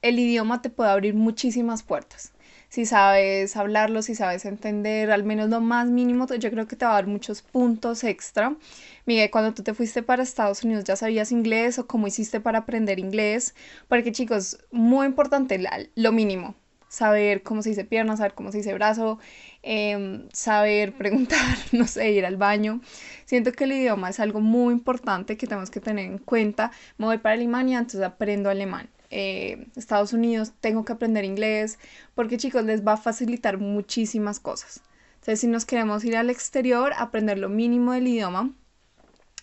[0.03, 2.33] el idioma te puede abrir muchísimas puertas.
[2.69, 6.87] Si sabes hablarlo, si sabes entender al menos lo más mínimo, yo creo que te
[6.87, 8.57] va a dar muchos puntos extra.
[9.05, 12.61] Miguel, cuando tú te fuiste para Estados Unidos, ¿ya sabías inglés o cómo hiciste para
[12.61, 13.55] aprender inglés?
[13.89, 15.63] Porque chicos, muy importante,
[15.95, 16.55] lo mínimo,
[16.89, 19.19] saber cómo se dice pierna, saber cómo se dice brazo,
[19.63, 22.81] Em, saber preguntar, no sé, ir al baño.
[23.25, 26.73] Siento que el idioma es algo muy importante que tenemos que tener en cuenta.
[26.99, 28.89] Me voy para Alemania, entonces aprendo alemán.
[29.11, 31.79] Eh, Estados Unidos, tengo que aprender inglés,
[32.15, 34.83] porque chicos, les va a facilitar muchísimas cosas.
[35.17, 38.51] Entonces, si nos queremos ir al exterior, aprender lo mínimo del idioma.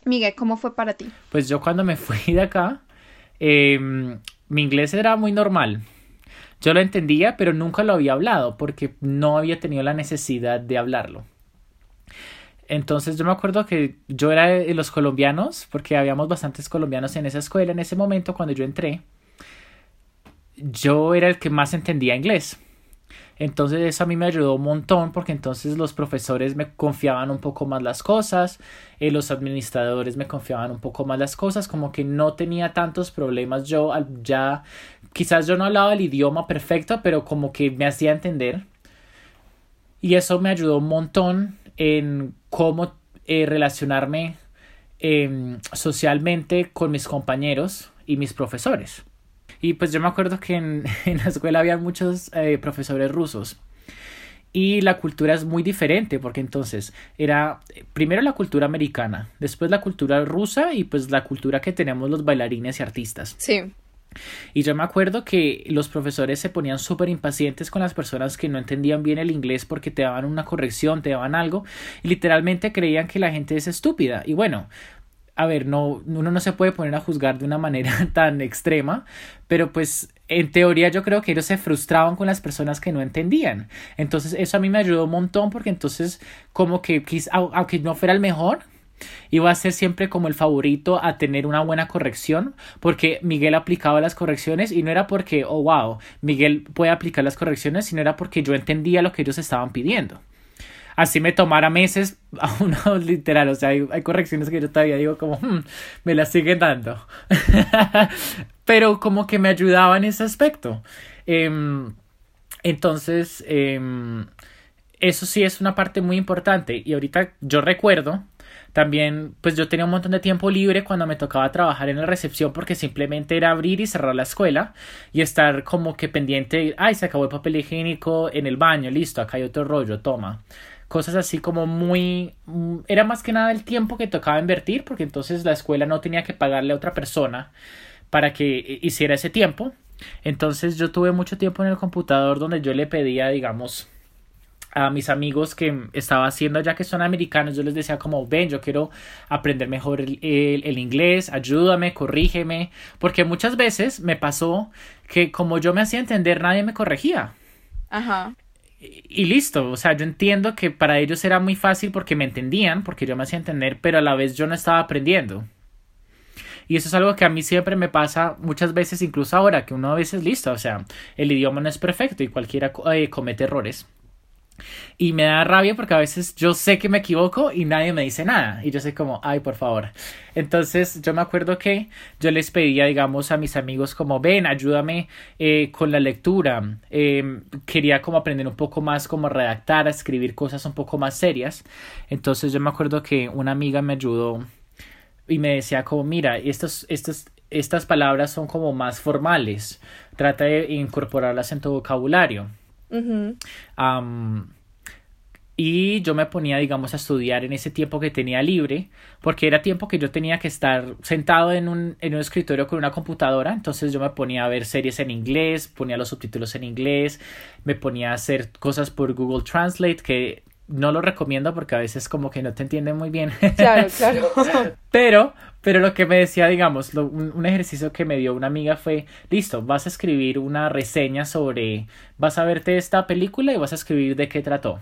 [0.06, 1.12] Miguel, ¿cómo fue para ti?
[1.32, 2.82] Pues yo cuando me fui de acá,
[3.40, 5.82] em, mi inglés era muy normal.
[6.62, 10.78] Yo lo entendía, pero nunca lo había hablado porque no había tenido la necesidad de
[10.78, 11.24] hablarlo.
[12.68, 17.26] Entonces yo me acuerdo que yo era de los colombianos, porque habíamos bastantes colombianos en
[17.26, 19.02] esa escuela en ese momento cuando yo entré.
[20.56, 22.60] Yo era el que más entendía inglés.
[23.40, 27.40] Entonces eso a mí me ayudó un montón porque entonces los profesores me confiaban un
[27.40, 28.60] poco más las cosas,
[29.00, 33.12] eh, los administradores me confiaban un poco más las cosas, como que no tenía tantos
[33.12, 34.64] problemas yo ya
[35.14, 38.66] quizás yo no hablaba el idioma perfecto, pero como que me hacía entender.
[40.02, 42.94] Y eso me ayudó un montón en cómo
[43.26, 44.36] eh, relacionarme
[45.00, 49.04] em, socialmente con mis compañeros y mis profesores.
[49.62, 53.60] Y pues yo me acuerdo que en, la escuela había muchos eh, profesores rusos.
[54.52, 57.60] Y la cultura es muy diferente porque entonces era
[57.94, 62.26] primero la cultura americana, después la cultura rusa y pues la cultura que tenemos los
[62.26, 63.36] bailarines y artistas.
[63.38, 63.72] Sí.
[64.54, 68.50] Y yo me acuerdo que los profesores se ponían súper impacientes con las personas que
[68.50, 71.64] no entendían bien el inglés porque te daban una corrección, te daban algo,
[72.04, 74.24] y literalmente creían que la gente es estúpida.
[74.26, 74.68] Y bueno,
[75.36, 79.06] a ver, no, uno no se puede poner a juzgar de una manera tan extrema,
[79.48, 83.02] pero pues en teoría yo creo que ellos se frustraban con las personas que no
[83.02, 83.70] entendían.
[83.96, 86.20] Entonces eso a mí me ayudó un montón porque entonces
[86.52, 88.60] como que aunque no fuera el mejor,
[89.30, 94.02] iba a ser siempre como el favorito a tener una buena corrección porque Miguel aplicaba
[94.02, 98.16] las correcciones y no era porque, oh wow, Miguel puede aplicar las correcciones, sino era
[98.16, 100.20] porque yo entendía lo que ellos estaban pidiendo.
[101.00, 105.18] Así me tomara meses, aún no literal, o sea, hay, correcciones que yo todavía digo
[105.18, 105.64] como, hmm,
[106.04, 107.08] me las siguen dando.
[108.66, 110.84] Pero como que me ayudaba en ese aspecto.
[111.26, 111.94] Em,
[112.64, 114.26] entonces, em,
[115.00, 116.82] eso sí es una parte muy importante.
[116.84, 118.26] Y ahorita yo recuerdo
[118.80, 122.06] también, pues yo tenía un montón de tiempo libre cuando me tocaba trabajar en la
[122.06, 124.74] recepción porque simplemente era abrir y cerrar la escuela
[125.12, 129.22] y estar como que pendiente, ay, se acabó el papel higiénico en el baño, listo,
[129.22, 130.44] acá hay otro rollo, toma.
[130.88, 132.36] Cosas así como muy...
[132.46, 136.00] Mm, era más que nada el tiempo que tocaba invertir porque entonces la escuela no
[136.00, 137.52] tenía que pagarle a otra persona
[138.10, 139.74] para que hiciera ese tiempo.
[140.24, 143.90] Entonces yo tuve mucho tiempo en el computador donde yo le pedía, digamos,
[144.72, 148.50] a mis amigos que estaba haciendo ya que son americanos, yo les decía como, ven,
[148.50, 148.90] yo quiero
[149.28, 154.72] aprender mejor el, el, inglés, ayúdame, corrígeme, porque muchas veces me pasó
[155.08, 157.34] que como yo me hacía entender, nadie me corregía.
[157.90, 158.36] Ajá.
[158.80, 162.84] Y, listo, o sea, yo entiendo que para ellos era muy fácil porque me entendían,
[162.84, 165.44] porque yo me hacía entender, pero a la vez yo no estaba aprendiendo.
[166.70, 169.74] Y eso es algo que a mí siempre me pasa muchas veces, incluso ahora, que
[169.74, 170.86] uno a veces listo, o sea,
[171.18, 173.86] el idioma no es perfecto y cualquiera eh, comete errores.
[174.98, 178.04] Y me da rabia porque a veces yo sé que me equivoco y nadie me
[178.04, 178.62] dice nada.
[178.64, 179.90] Y yo sé como, ay, por favor.
[180.36, 185.08] Entonces yo me acuerdo que yo les pedía, digamos, a mis amigos como, ven, ayúdame
[185.40, 186.80] eh, con la lectura.
[186.90, 191.18] Em, quería como aprender un poco más como redactar, a escribir cosas un poco más
[191.18, 191.64] serias.
[192.10, 194.46] Entonces yo me acuerdo que una amiga me ayudó
[195.28, 199.82] y me decía como, mira, estos, estos, estas palabras son como más formales.
[200.16, 202.48] Trata de incorporarlas en tu vocabulario
[205.62, 208.88] y yo me ponía, digamos, a estudiar en ese tiempo que tenía libre,
[209.20, 212.78] porque era tiempo que yo tenía que estar sentado en un, en un escritorio con
[212.78, 216.64] una computadora, entonces yo me ponía a ver series en inglés, ponía los subtítulos en
[216.64, 217.20] inglés,
[217.66, 222.08] me ponía a hacer cosas por Google Translate, que no lo recomiendo porque a veces
[222.08, 223.34] como que no te entienden muy bien.
[223.58, 224.78] Claro, claro.
[224.92, 229.08] Pero, pero lo que me decía, digamos, un, ejercicio que me dio una amiga fue,
[229.30, 231.88] listo, vas a escribir una reseña sobre,
[232.18, 234.80] vas a verte esta película y vas a escribir de qué trató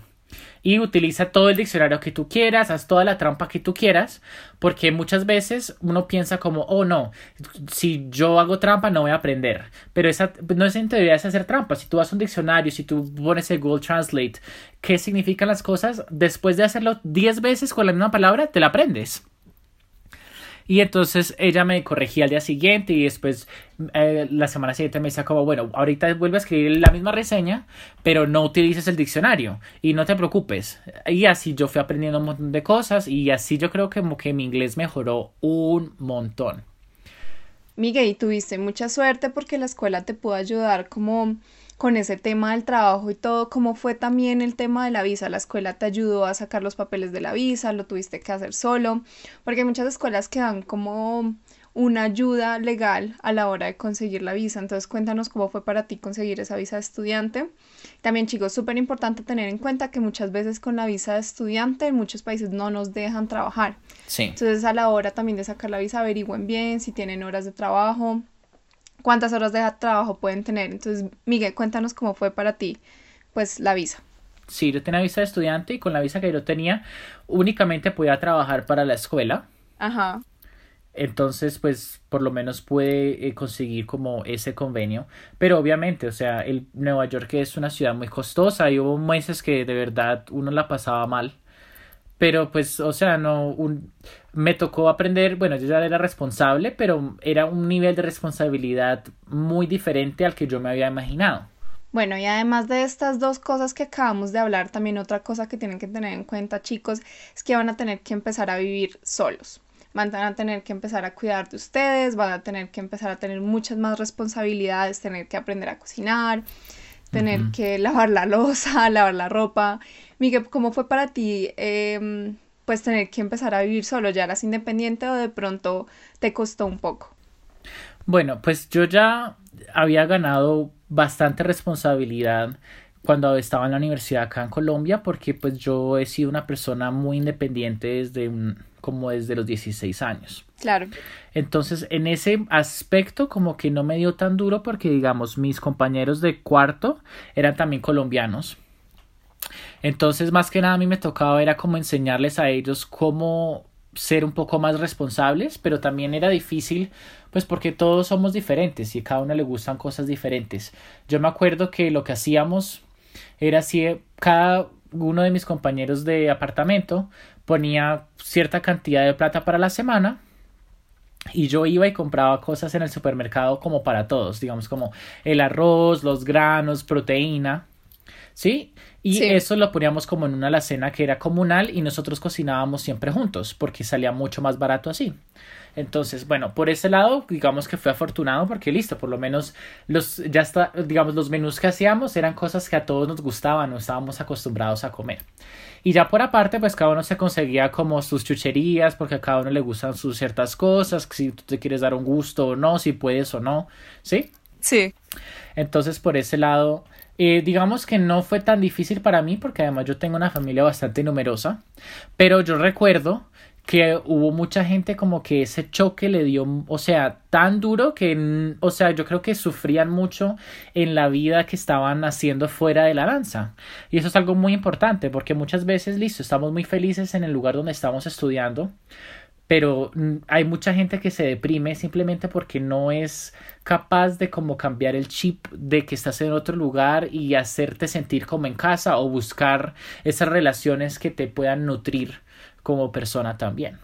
[0.62, 4.22] y utiliza todo el diccionario que tú quieras, haz toda la trampa que tú quieras,
[4.58, 7.12] porque muchas veces uno piensa como, oh no,
[7.72, 11.24] si yo hago trampa no voy a aprender, pero esa no es en teoría es
[11.24, 14.40] hacer trampa, si tú vas un diccionario, si tú pones el Google Translate,
[14.80, 18.68] qué significan las cosas, después de hacerlo 10 veces con la misma palabra, te la
[18.68, 19.27] aprendes.
[20.68, 23.48] Y entonces ella me corregía al día siguiente y después
[23.94, 27.66] eh, la semana siguiente me decía como, bueno, ahorita vuelve a escribir la misma reseña,
[28.02, 30.78] pero no utilices el diccionario y no te preocupes.
[31.06, 34.34] Y así yo fui aprendiendo un montón de cosas y así yo creo que, que
[34.34, 36.62] mi inglés mejoró un montón.
[37.76, 41.36] Miguel, tuviste mucha suerte porque la escuela te pudo ayudar como
[41.78, 45.28] con ese tema del trabajo y todo, ¿cómo fue también el tema de la visa?
[45.28, 47.72] ¿La escuela te ayudó a sacar los papeles de la visa?
[47.72, 49.02] ¿Lo tuviste que hacer solo?
[49.44, 51.36] Porque hay muchas escuelas que dan como
[51.74, 54.58] una ayuda legal a la hora de conseguir la visa.
[54.58, 57.48] Entonces cuéntanos cómo fue para ti conseguir esa visa de estudiante.
[58.00, 61.86] También chicos, súper importante tener en cuenta que muchas veces con la visa de estudiante
[61.86, 63.76] en muchos países no nos dejan trabajar.
[64.08, 64.24] Sí.
[64.24, 67.52] Entonces a la hora también de sacar la visa averigüen bien si tienen horas de
[67.52, 68.22] trabajo,
[69.02, 70.70] cuántas horas de trabajo pueden tener.
[70.70, 72.78] Entonces, Miguel, cuéntanos cómo fue para ti,
[73.32, 74.02] pues, la visa.
[74.46, 76.84] Sí, yo tenía visa de estudiante y con la visa que yo tenía
[77.26, 79.46] únicamente podía trabajar para la escuela.
[79.78, 80.22] Ajá.
[80.94, 85.06] Entonces, pues, por lo menos pude eh, conseguir como ese convenio.
[85.36, 89.42] Pero obviamente, o sea, el Nueva York es una ciudad muy costosa y hubo meses
[89.42, 91.34] que de verdad uno la pasaba mal
[92.18, 93.92] pero pues, o sea, no, un,
[94.38, 99.66] me tocó aprender, bueno, yo ya era responsable, pero era un nivel de responsabilidad muy
[99.66, 101.48] diferente al que yo me había imaginado.
[101.90, 105.56] Bueno, y además de estas dos cosas que acabamos de hablar, también otra cosa que
[105.56, 107.00] tienen que tener en cuenta, chicos,
[107.34, 109.60] es que van a tener que empezar a vivir solos.
[109.92, 113.16] Van a tener que empezar a cuidar de ustedes, van a tener que empezar a
[113.16, 116.44] tener muchas más responsabilidades, tener que aprender a cocinar,
[117.10, 119.80] tener que lavar la losa, lavar la ropa.
[120.20, 122.36] Miguel, ¿cómo fue para ti em,
[122.68, 124.10] pues tener que empezar a vivir solo?
[124.10, 125.86] ¿Ya eras independiente o de pronto
[126.18, 127.14] te costó un poco?
[128.04, 129.36] Bueno, pues yo ya
[129.72, 132.58] había ganado bastante responsabilidad
[133.06, 136.90] cuando estaba en la universidad acá en Colombia porque pues yo he sido una persona
[136.90, 138.30] muy independiente desde
[138.82, 140.44] como desde los 16 años.
[140.60, 140.88] Claro.
[141.32, 146.20] Entonces, en ese aspecto como que no me dio tan duro porque digamos mis compañeros
[146.20, 146.98] de cuarto
[147.34, 148.58] eran también colombianos.
[149.82, 153.64] Entonces, más que nada a mí me tocaba era como enseñarles a ellos cómo
[153.94, 156.90] ser un poco más responsables, pero también era difícil,
[157.30, 160.72] pues porque todos somos diferentes y a cada uno le gustan cosas diferentes.
[161.08, 162.82] Yo me acuerdo que lo que hacíamos
[163.40, 167.10] era así, cada uno de mis compañeros de apartamento
[167.44, 170.20] ponía cierta cantidad de plata para la semana
[171.32, 174.92] y yo iba y compraba cosas en el supermercado como para todos, digamos como
[175.24, 177.66] el arroz, los granos, proteína,
[178.38, 178.72] ¿sí?
[179.02, 183.10] Y eso lo poníamos como en una alacena que era comunal y nosotros cocinábamos siempre
[183.10, 185.12] juntos porque salía mucho más barato así.
[185.74, 189.56] Entonces, bueno, por ese lado, digamos que fue afortunado porque listo, por lo menos
[189.88, 193.70] los, ya está, digamos, los menús que hacíamos eran cosas que a todos nos gustaban,
[193.70, 195.18] no estábamos acostumbrados a comer.
[195.82, 199.40] Y ya por aparte, pues cada uno se conseguía como sus chucherías porque a cada
[199.40, 202.78] uno le gustan sus ciertas cosas, si tú te quieres dar un gusto o no,
[202.78, 203.66] si puedes o no,
[204.02, 204.30] ¿sí?
[204.60, 204.94] Sí.
[205.56, 206.84] Entonces, por ese lado,
[207.18, 210.62] eh, digamos que no fue tan difícil para mí porque además yo tengo una familia
[210.62, 211.62] bastante numerosa,
[212.16, 213.24] pero yo recuerdo
[213.68, 218.56] que hubo mucha gente como que ese choque le dio, o sea, tan duro que,
[218.60, 220.36] o sea, yo creo que sufrían mucho
[220.72, 223.54] en la vida que estaban haciendo fuera de la danza.
[223.90, 227.32] Y eso es algo muy importante porque muchas veces, listo, estamos muy felices en el
[227.32, 228.72] lugar donde estamos estudiando,
[229.48, 229.90] pero
[230.28, 233.34] hay mucha gente que se deprime simplemente porque no es
[233.64, 238.26] capaz de como cambiar el chip de que estás en otro lugar y hacerte sentir
[238.26, 239.74] como en casa o buscar
[240.04, 242.20] esas relaciones que te puedan nutrir
[242.62, 243.78] como persona también.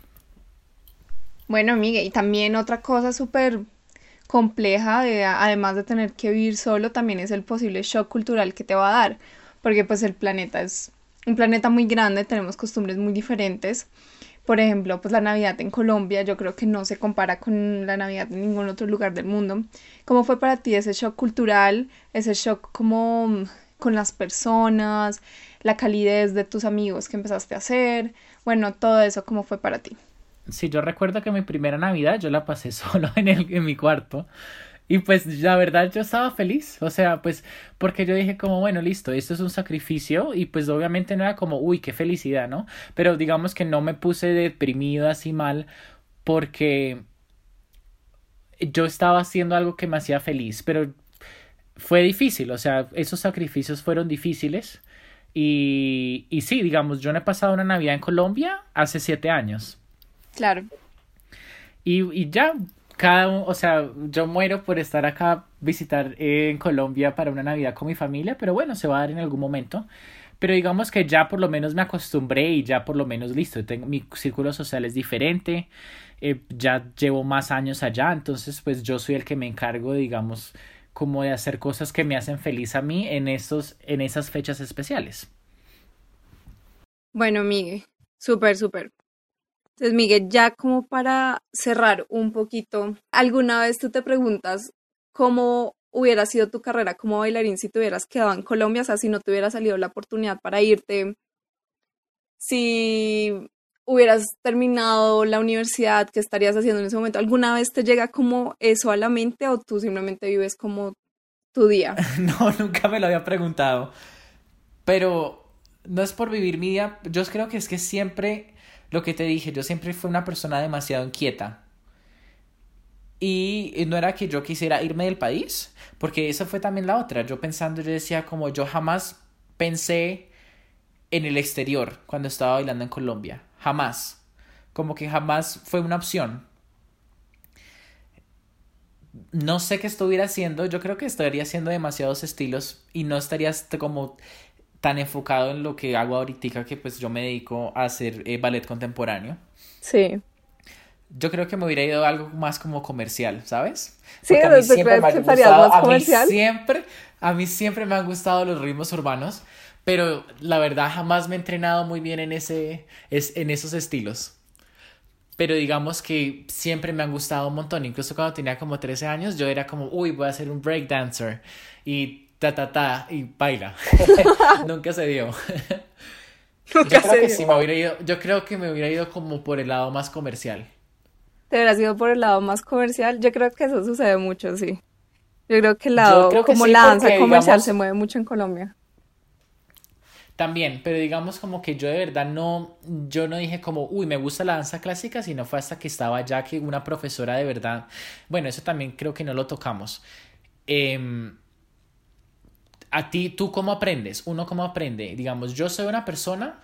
[1.48, 3.60] Bueno, Miguel, y también otra cosa súper
[4.26, 8.64] compleja, de, además de tener que vivir solo, también es el posible shock cultural que
[8.64, 9.18] te va a dar,
[9.62, 10.92] porque pues el planeta es
[11.26, 13.86] un planeta muy grande, tenemos costumbres muy diferentes
[14.46, 17.96] por ejemplo, pues la Navidad en Colombia yo creo que no se compara con la
[17.96, 19.62] Navidad en ningún otro lugar del mundo.
[20.04, 23.44] ¿Cómo fue para ti ese shock cultural, ese shock como mm,
[23.78, 25.20] con las personas,
[25.62, 28.14] la calidez de tus amigos que empezaste a hacer?
[28.44, 29.96] Bueno, todo eso, ¿cómo fue para ti?
[30.50, 33.76] Sí, yo recuerdo que mi primera Navidad yo la pasé solo en, el, en mi
[33.76, 34.26] cuarto.
[34.86, 37.42] Y pues la verdad yo estaba feliz, o sea, pues
[37.78, 41.36] porque yo dije como, bueno, listo, esto es un sacrificio y pues obviamente no era
[41.36, 42.66] como, uy, qué felicidad, ¿no?
[42.94, 45.66] Pero digamos que no me puse deprimido así mal
[46.22, 47.02] porque
[48.60, 50.92] yo estaba haciendo algo que me hacía feliz, pero
[51.76, 54.82] fue difícil, o sea, esos sacrificios fueron difíciles
[55.32, 59.78] y, y sí, digamos, yo no he pasado una Navidad en Colombia hace siete años.
[60.36, 60.64] Claro.
[61.82, 62.54] Y, y ya,
[62.96, 67.88] cada o sea, yo muero por estar acá, visitar en Colombia para una Navidad con
[67.88, 69.86] mi familia, pero bueno, se va a dar en algún momento.
[70.38, 73.64] Pero digamos que ya por lo menos me acostumbré y ya por lo menos listo,
[73.64, 75.68] tengo, mi círculo social es diferente,
[76.20, 80.54] eh, ya llevo más años allá, entonces pues yo soy el que me encargo, digamos,
[80.92, 84.60] como de hacer cosas que me hacen feliz a mí en, esos, en esas fechas
[84.60, 85.30] especiales.
[87.12, 87.84] Bueno, Miguel,
[88.18, 88.90] súper, súper.
[89.76, 94.70] Entonces, Miguel, ya como para cerrar un poquito, ¿alguna vez tú te preguntas
[95.12, 98.82] cómo hubiera sido tu carrera como bailarín si te hubieras quedado en Colombia?
[98.82, 101.14] O sea, si no te hubiera salido la oportunidad para irte,
[102.38, 103.32] si
[103.84, 107.18] hubieras terminado la universidad, ¿qué estarías haciendo en ese momento?
[107.18, 110.94] ¿Alguna vez te llega como eso a la mente o tú simplemente vives como
[111.52, 111.96] tu día?
[112.18, 113.92] No, nunca me lo había preguntado.
[114.84, 115.42] Pero
[115.84, 118.53] no es por vivir mi día, yo creo que es que siempre
[118.94, 121.64] lo que te dije, yo siempre fui una persona demasiado inquieta.
[123.18, 127.22] Y no era que yo quisiera irme del país, porque esa fue también la otra.
[127.22, 129.20] Yo pensando, yo decía como yo jamás
[129.56, 130.28] pensé
[131.10, 133.42] en el exterior cuando estaba bailando en Colombia.
[133.58, 134.22] Jamás.
[134.72, 136.46] Como que jamás fue una opción.
[139.32, 140.66] No sé qué estuviera haciendo.
[140.66, 144.16] Yo creo que estaría haciendo demasiados estilos y no estaría como
[144.84, 148.36] tan enfocado en lo que hago ahorita que pues yo me dedico a hacer eh,
[148.36, 149.38] ballet contemporáneo.
[149.80, 150.20] Sí.
[151.08, 153.98] Yo creo que me hubiera ido a algo más como comercial, ¿sabes?
[154.20, 156.84] Sí, a mí siempre me gustado, a mí siempre,
[157.18, 159.42] a mí siempre me han gustado los ritmos urbanos,
[159.84, 164.34] pero la verdad jamás me he entrenado muy bien en ese, es, en esos estilos.
[165.38, 167.86] Pero digamos que siempre me han gustado un montón.
[167.86, 171.40] Incluso cuando tenía como 13 años, yo era como, uy, voy a ser un breakdancer.
[171.86, 173.74] Y ta, ta, ta, y baila.
[174.66, 175.26] Nunca se dio.
[176.74, 179.44] Nunca yo creo que sí me hubiera ido, yo creo que me hubiera ido como
[179.44, 180.66] por el lado más comercial.
[181.48, 183.20] ¿Te hubieras ido por el lado más comercial?
[183.20, 184.80] Yo creo que eso sucede mucho, sí.
[185.48, 188.74] Yo creo que el lado, como la danza comercial se mueve mucho en Colombia.
[190.36, 192.78] También, pero digamos como que yo de verdad no,
[193.08, 196.22] yo no dije como, uy, me gusta la danza clásica, sino fue hasta que estaba
[196.22, 197.86] ya que una profesora de verdad,
[198.28, 200.02] bueno, eso también creo que no lo tocamos.
[200.66, 200.98] Eh,
[202.94, 204.22] a ti, ¿tú cómo aprendes?
[204.24, 205.16] Uno cómo aprende.
[205.16, 206.60] Digamos, yo soy una persona,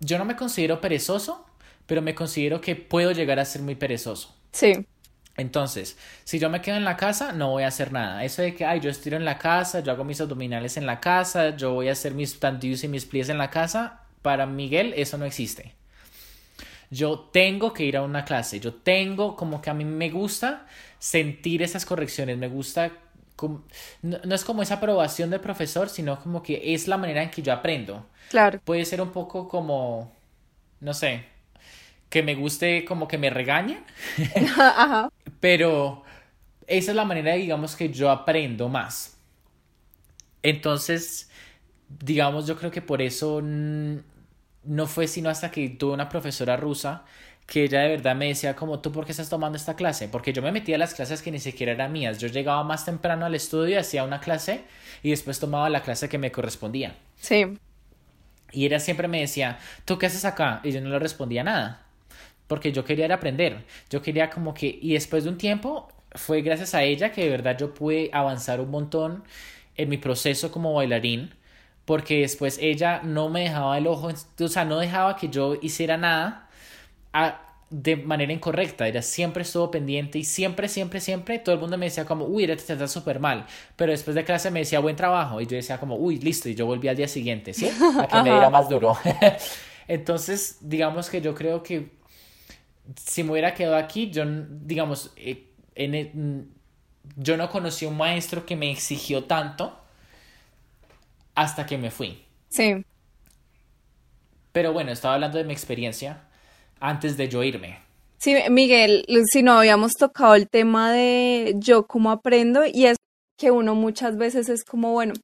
[0.00, 1.44] yo no me considero perezoso,
[1.84, 4.34] pero me considero que puedo llegar a ser muy perezoso.
[4.52, 4.86] Sí.
[5.36, 8.24] Entonces, si yo me quedo en la casa, no voy a hacer nada.
[8.24, 10.98] Eso de que, ay, yo estiro en la casa, yo hago mis abdominales en la
[10.98, 14.94] casa, yo voy a hacer mis tantillos y mis plies en la casa, para Miguel
[14.96, 15.74] eso no existe.
[16.90, 20.66] Yo tengo que ir a una clase, yo tengo como que a mí me gusta
[20.98, 22.92] sentir esas correcciones, me gusta
[24.02, 27.42] no, es como esa aprobación del profesor, sino como que es la manera en que
[27.42, 28.06] yo aprendo.
[28.30, 28.60] Claro.
[28.64, 30.12] Puede ser un poco como,
[30.80, 31.24] no sé,
[32.08, 33.84] que me guste como que me regañen.
[34.58, 35.10] Ajá.
[35.40, 36.02] Pero
[36.66, 39.16] esa es la manera, digamos, que yo aprendo más.
[40.42, 41.30] Entonces,
[41.88, 47.04] digamos, yo creo que por eso no fue sino hasta que tuve una profesora rusa
[47.50, 50.32] que ella de verdad me decía como tú por qué estás tomando esta clase porque
[50.32, 52.18] yo me metía a las clases que ni siquiera eran mías.
[52.18, 54.62] Yo llegaba más temprano al estudio hacía una clase
[55.02, 56.94] y después tomaba la clase que me correspondía.
[57.16, 57.58] Sí.
[58.52, 61.82] Y ella siempre me decía tú qué haces acá y yo no le respondía nada
[62.46, 63.64] porque yo quería aprender.
[63.90, 67.30] Yo quería como que y después de un tiempo fue gracias a ella que de
[67.30, 69.24] verdad yo pude avanzar un montón
[69.76, 71.34] en mi proceso como bailarín
[71.84, 75.96] porque después ella no me dejaba el ojo o sea no dejaba que yo hiciera
[75.96, 76.46] nada
[77.70, 81.86] de manera incorrecta, ella siempre estuvo pendiente y siempre, siempre, siempre todo el mundo me
[81.86, 83.46] decía como, uy, te trata súper mal,
[83.76, 86.56] pero después de clase me decía buen trabajo y yo decía como, uy, listo, y
[86.56, 87.70] yo volví al día siguiente, ¿sí?
[87.98, 88.98] A que me diera más duro.
[89.88, 91.92] Entonces, digamos que yo creo que
[92.96, 95.46] si me hubiera quedado aquí, yo, digamos, eh,
[95.76, 96.12] en e,
[97.16, 99.78] yo no conocí un maestro que me exigió tanto
[101.34, 102.24] hasta que me fui.
[102.48, 102.84] Sí.
[104.52, 106.24] Pero bueno, estaba hablando de mi experiencia
[106.80, 107.78] antes de yo irme.
[108.18, 112.96] Sí, Miguel, si no habíamos tocado el tema de yo cómo aprendo y es
[113.38, 115.14] que uno muchas veces es como, bueno,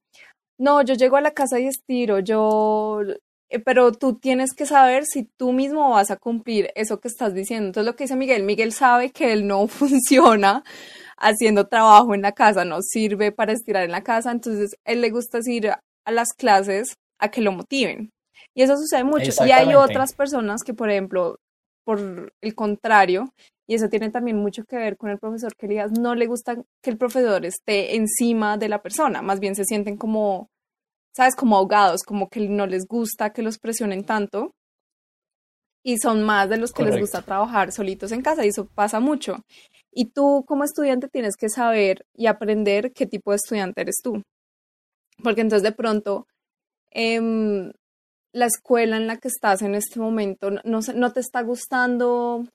[0.57, 3.01] no, yo llego a la casa y estiro, yo,
[3.49, 7.35] eh, pero tú tienes que saber si tú mismo vas a cumplir eso que estás
[7.35, 7.67] diciendo.
[7.67, 10.63] Entonces lo que dice Miguel, Miguel sabe que él no funciona
[11.17, 15.11] haciendo trabajo en la casa, no sirve para estirar en la casa, entonces él le
[15.11, 18.11] gusta ir a las clases a que lo motiven.
[18.55, 19.31] Y eso sucede mucho.
[19.45, 21.37] Y hay otras personas que, por ejemplo,
[21.87, 23.33] por el contrario,
[23.65, 26.89] y eso tiene también mucho que ver con el profesor que no le gusta que
[26.89, 30.49] el profesor esté encima de la persona, más bien se sienten como,
[31.15, 31.33] ¿sabes?
[31.33, 34.51] Como ahogados, como que no les gusta que los presionen tanto.
[35.81, 38.99] Y son más de los que les gusta trabajar solitos en casa, y eso pasa
[38.99, 39.37] mucho.
[39.89, 44.21] Y tú como estudiante tienes que saber y aprender qué tipo de estudiante eres tú.
[45.23, 46.27] Porque entonces de pronto
[46.91, 47.71] eh,
[48.33, 52.45] la escuela en la que estás en este momento, no, no te está gustando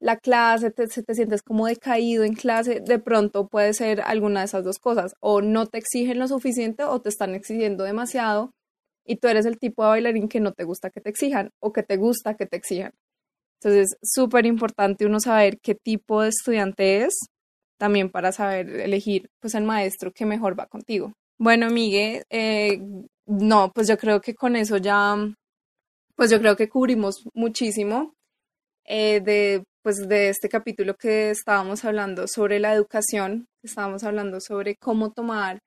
[0.00, 4.46] la clase, te, te sientes como decaído en clase, de pronto puede ser alguna de
[4.46, 8.52] esas dos cosas, o no te exigen lo suficiente o te están exigiendo demasiado
[9.04, 11.72] y tú eres el tipo de bailarín que no te gusta que te exijan o
[11.72, 12.92] que te gusta que te exijan.
[13.60, 17.18] Entonces, es súper importante uno saber qué tipo de estudiante es,
[17.78, 21.12] también para saber elegir pues el maestro que mejor va contigo.
[21.38, 22.80] Bueno, Miguel, eh,
[23.28, 25.16] no, pues yo creo que con eso ya,
[26.16, 28.14] pues yo creo que cubrimos muchísimo
[28.86, 34.76] eh, de, pues de este capítulo que estábamos hablando sobre la educación, estábamos hablando sobre
[34.76, 35.58] cómo tomar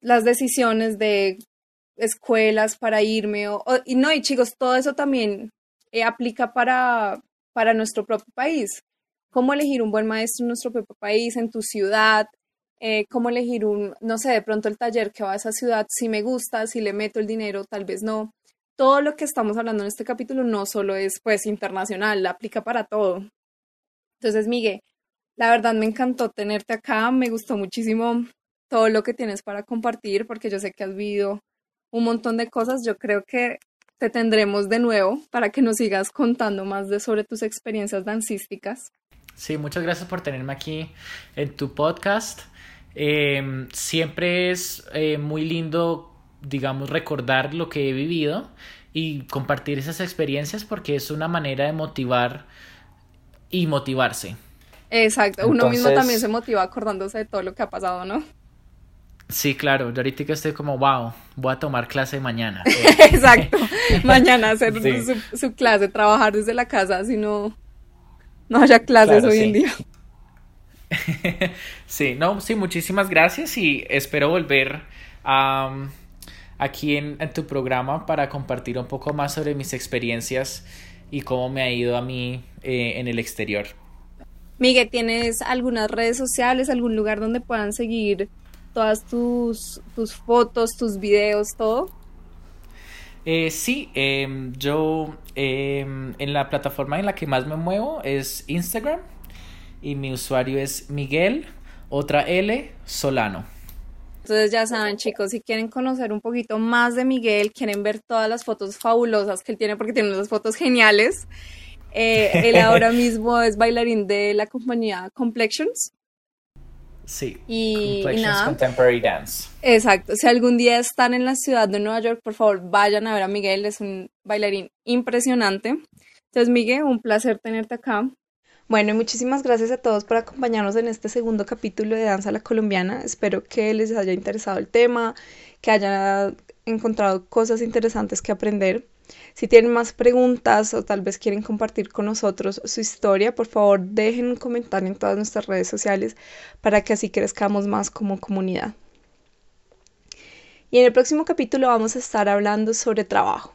[0.00, 1.38] las decisiones de
[1.96, 5.50] escuelas para irme, o, y no, y chicos, todo eso también
[5.92, 7.20] eh, aplica para,
[7.54, 8.80] para nuestro propio país.
[9.30, 12.26] Cómo elegir un buen maestro en nuestro propio país, en tu ciudad,
[12.84, 15.86] eh, cómo elegir un, no sé, de pronto el taller que va a esa ciudad,
[15.88, 18.32] si me gusta, si le meto el dinero, tal vez no.
[18.76, 22.62] Todo lo que estamos hablando en este capítulo no solo es pues internacional, la aplica
[22.64, 23.24] para todo.
[24.20, 24.80] Entonces, Miguel,
[25.36, 28.26] la verdad me encantó tenerte acá, me gustó muchísimo
[28.68, 31.38] todo lo que tienes para compartir, porque yo sé que has vivido
[31.92, 32.84] un montón de cosas.
[32.84, 33.58] Yo creo que
[33.98, 38.90] te tendremos de nuevo para que nos sigas contando más de sobre tus experiencias dancísticas.
[39.36, 40.90] Sí, muchas gracias por tenerme aquí
[41.36, 42.40] en tu podcast.
[42.94, 46.12] Em, siempre es eh, muy lindo,
[46.42, 48.48] digamos, recordar lo que he vivido
[48.92, 52.46] y compartir esas experiencias porque es una manera de motivar
[53.50, 54.36] y motivarse.
[54.90, 58.22] Exacto, uno mismo también se motiva acordándose de todo lo que ha pasado, ¿no?
[59.30, 62.62] Sí, claro, yo ahorita que estoy como, wow, voy a tomar clase mañana.
[63.10, 63.56] Exacto,
[64.04, 64.74] mañana hacer
[65.34, 67.56] su, clase, trabajar desde la casa, si no,
[68.50, 69.72] no haya clases hoy en día.
[71.86, 74.82] sí, no, sí, muchísimas gracias y espero volver
[76.58, 80.64] aquí en, tu programa para compartir un poco más sobre mis experiencias
[81.10, 83.66] y cómo me ha ido a mí eh, en el exterior.
[84.58, 88.28] Miguel, ¿tienes algunas redes sociales, algún lugar donde puedan seguir
[88.74, 91.90] todas tus, tus fotos, tus videos, todo?
[93.24, 98.44] Eh, sí, em, yo em, en la plataforma en la que más me muevo es
[98.48, 99.00] Instagram
[99.82, 101.46] y mi usuario es Miguel,
[101.88, 103.44] otra L, Solano.
[104.22, 108.28] Entonces ya saben chicos, si quieren conocer un poquito más de Miguel, quieren ver todas
[108.28, 111.26] las fotos fabulosas que él tiene, porque tiene unas fotos geniales,
[111.92, 115.92] eh, él ahora mismo es bailarín de la compañía Complexions.
[117.04, 119.48] Sí, y, Complexions Contemporary Dance.
[119.60, 123.14] Exacto, si algún día están en la ciudad de Nueva York, por favor vayan a
[123.14, 125.70] ver a Miguel, es un bailarín impresionante.
[126.26, 128.08] Entonces Miguel, un placer tenerte acá.
[128.68, 133.02] Bueno, muchísimas gracias a todos por acompañarnos en este segundo capítulo de Danza la Colombiana.
[133.02, 135.14] Espero que les haya interesado el tema,
[135.60, 138.86] que hayan encontrado cosas interesantes que aprender.
[139.34, 143.80] Si tienen más preguntas o tal vez quieren compartir con nosotros su historia, por favor
[143.80, 146.16] dejen un comentario en todas nuestras redes sociales
[146.60, 148.74] para que así crezcamos más como comunidad.
[150.70, 153.54] Y en el próximo capítulo vamos a estar hablando sobre trabajo.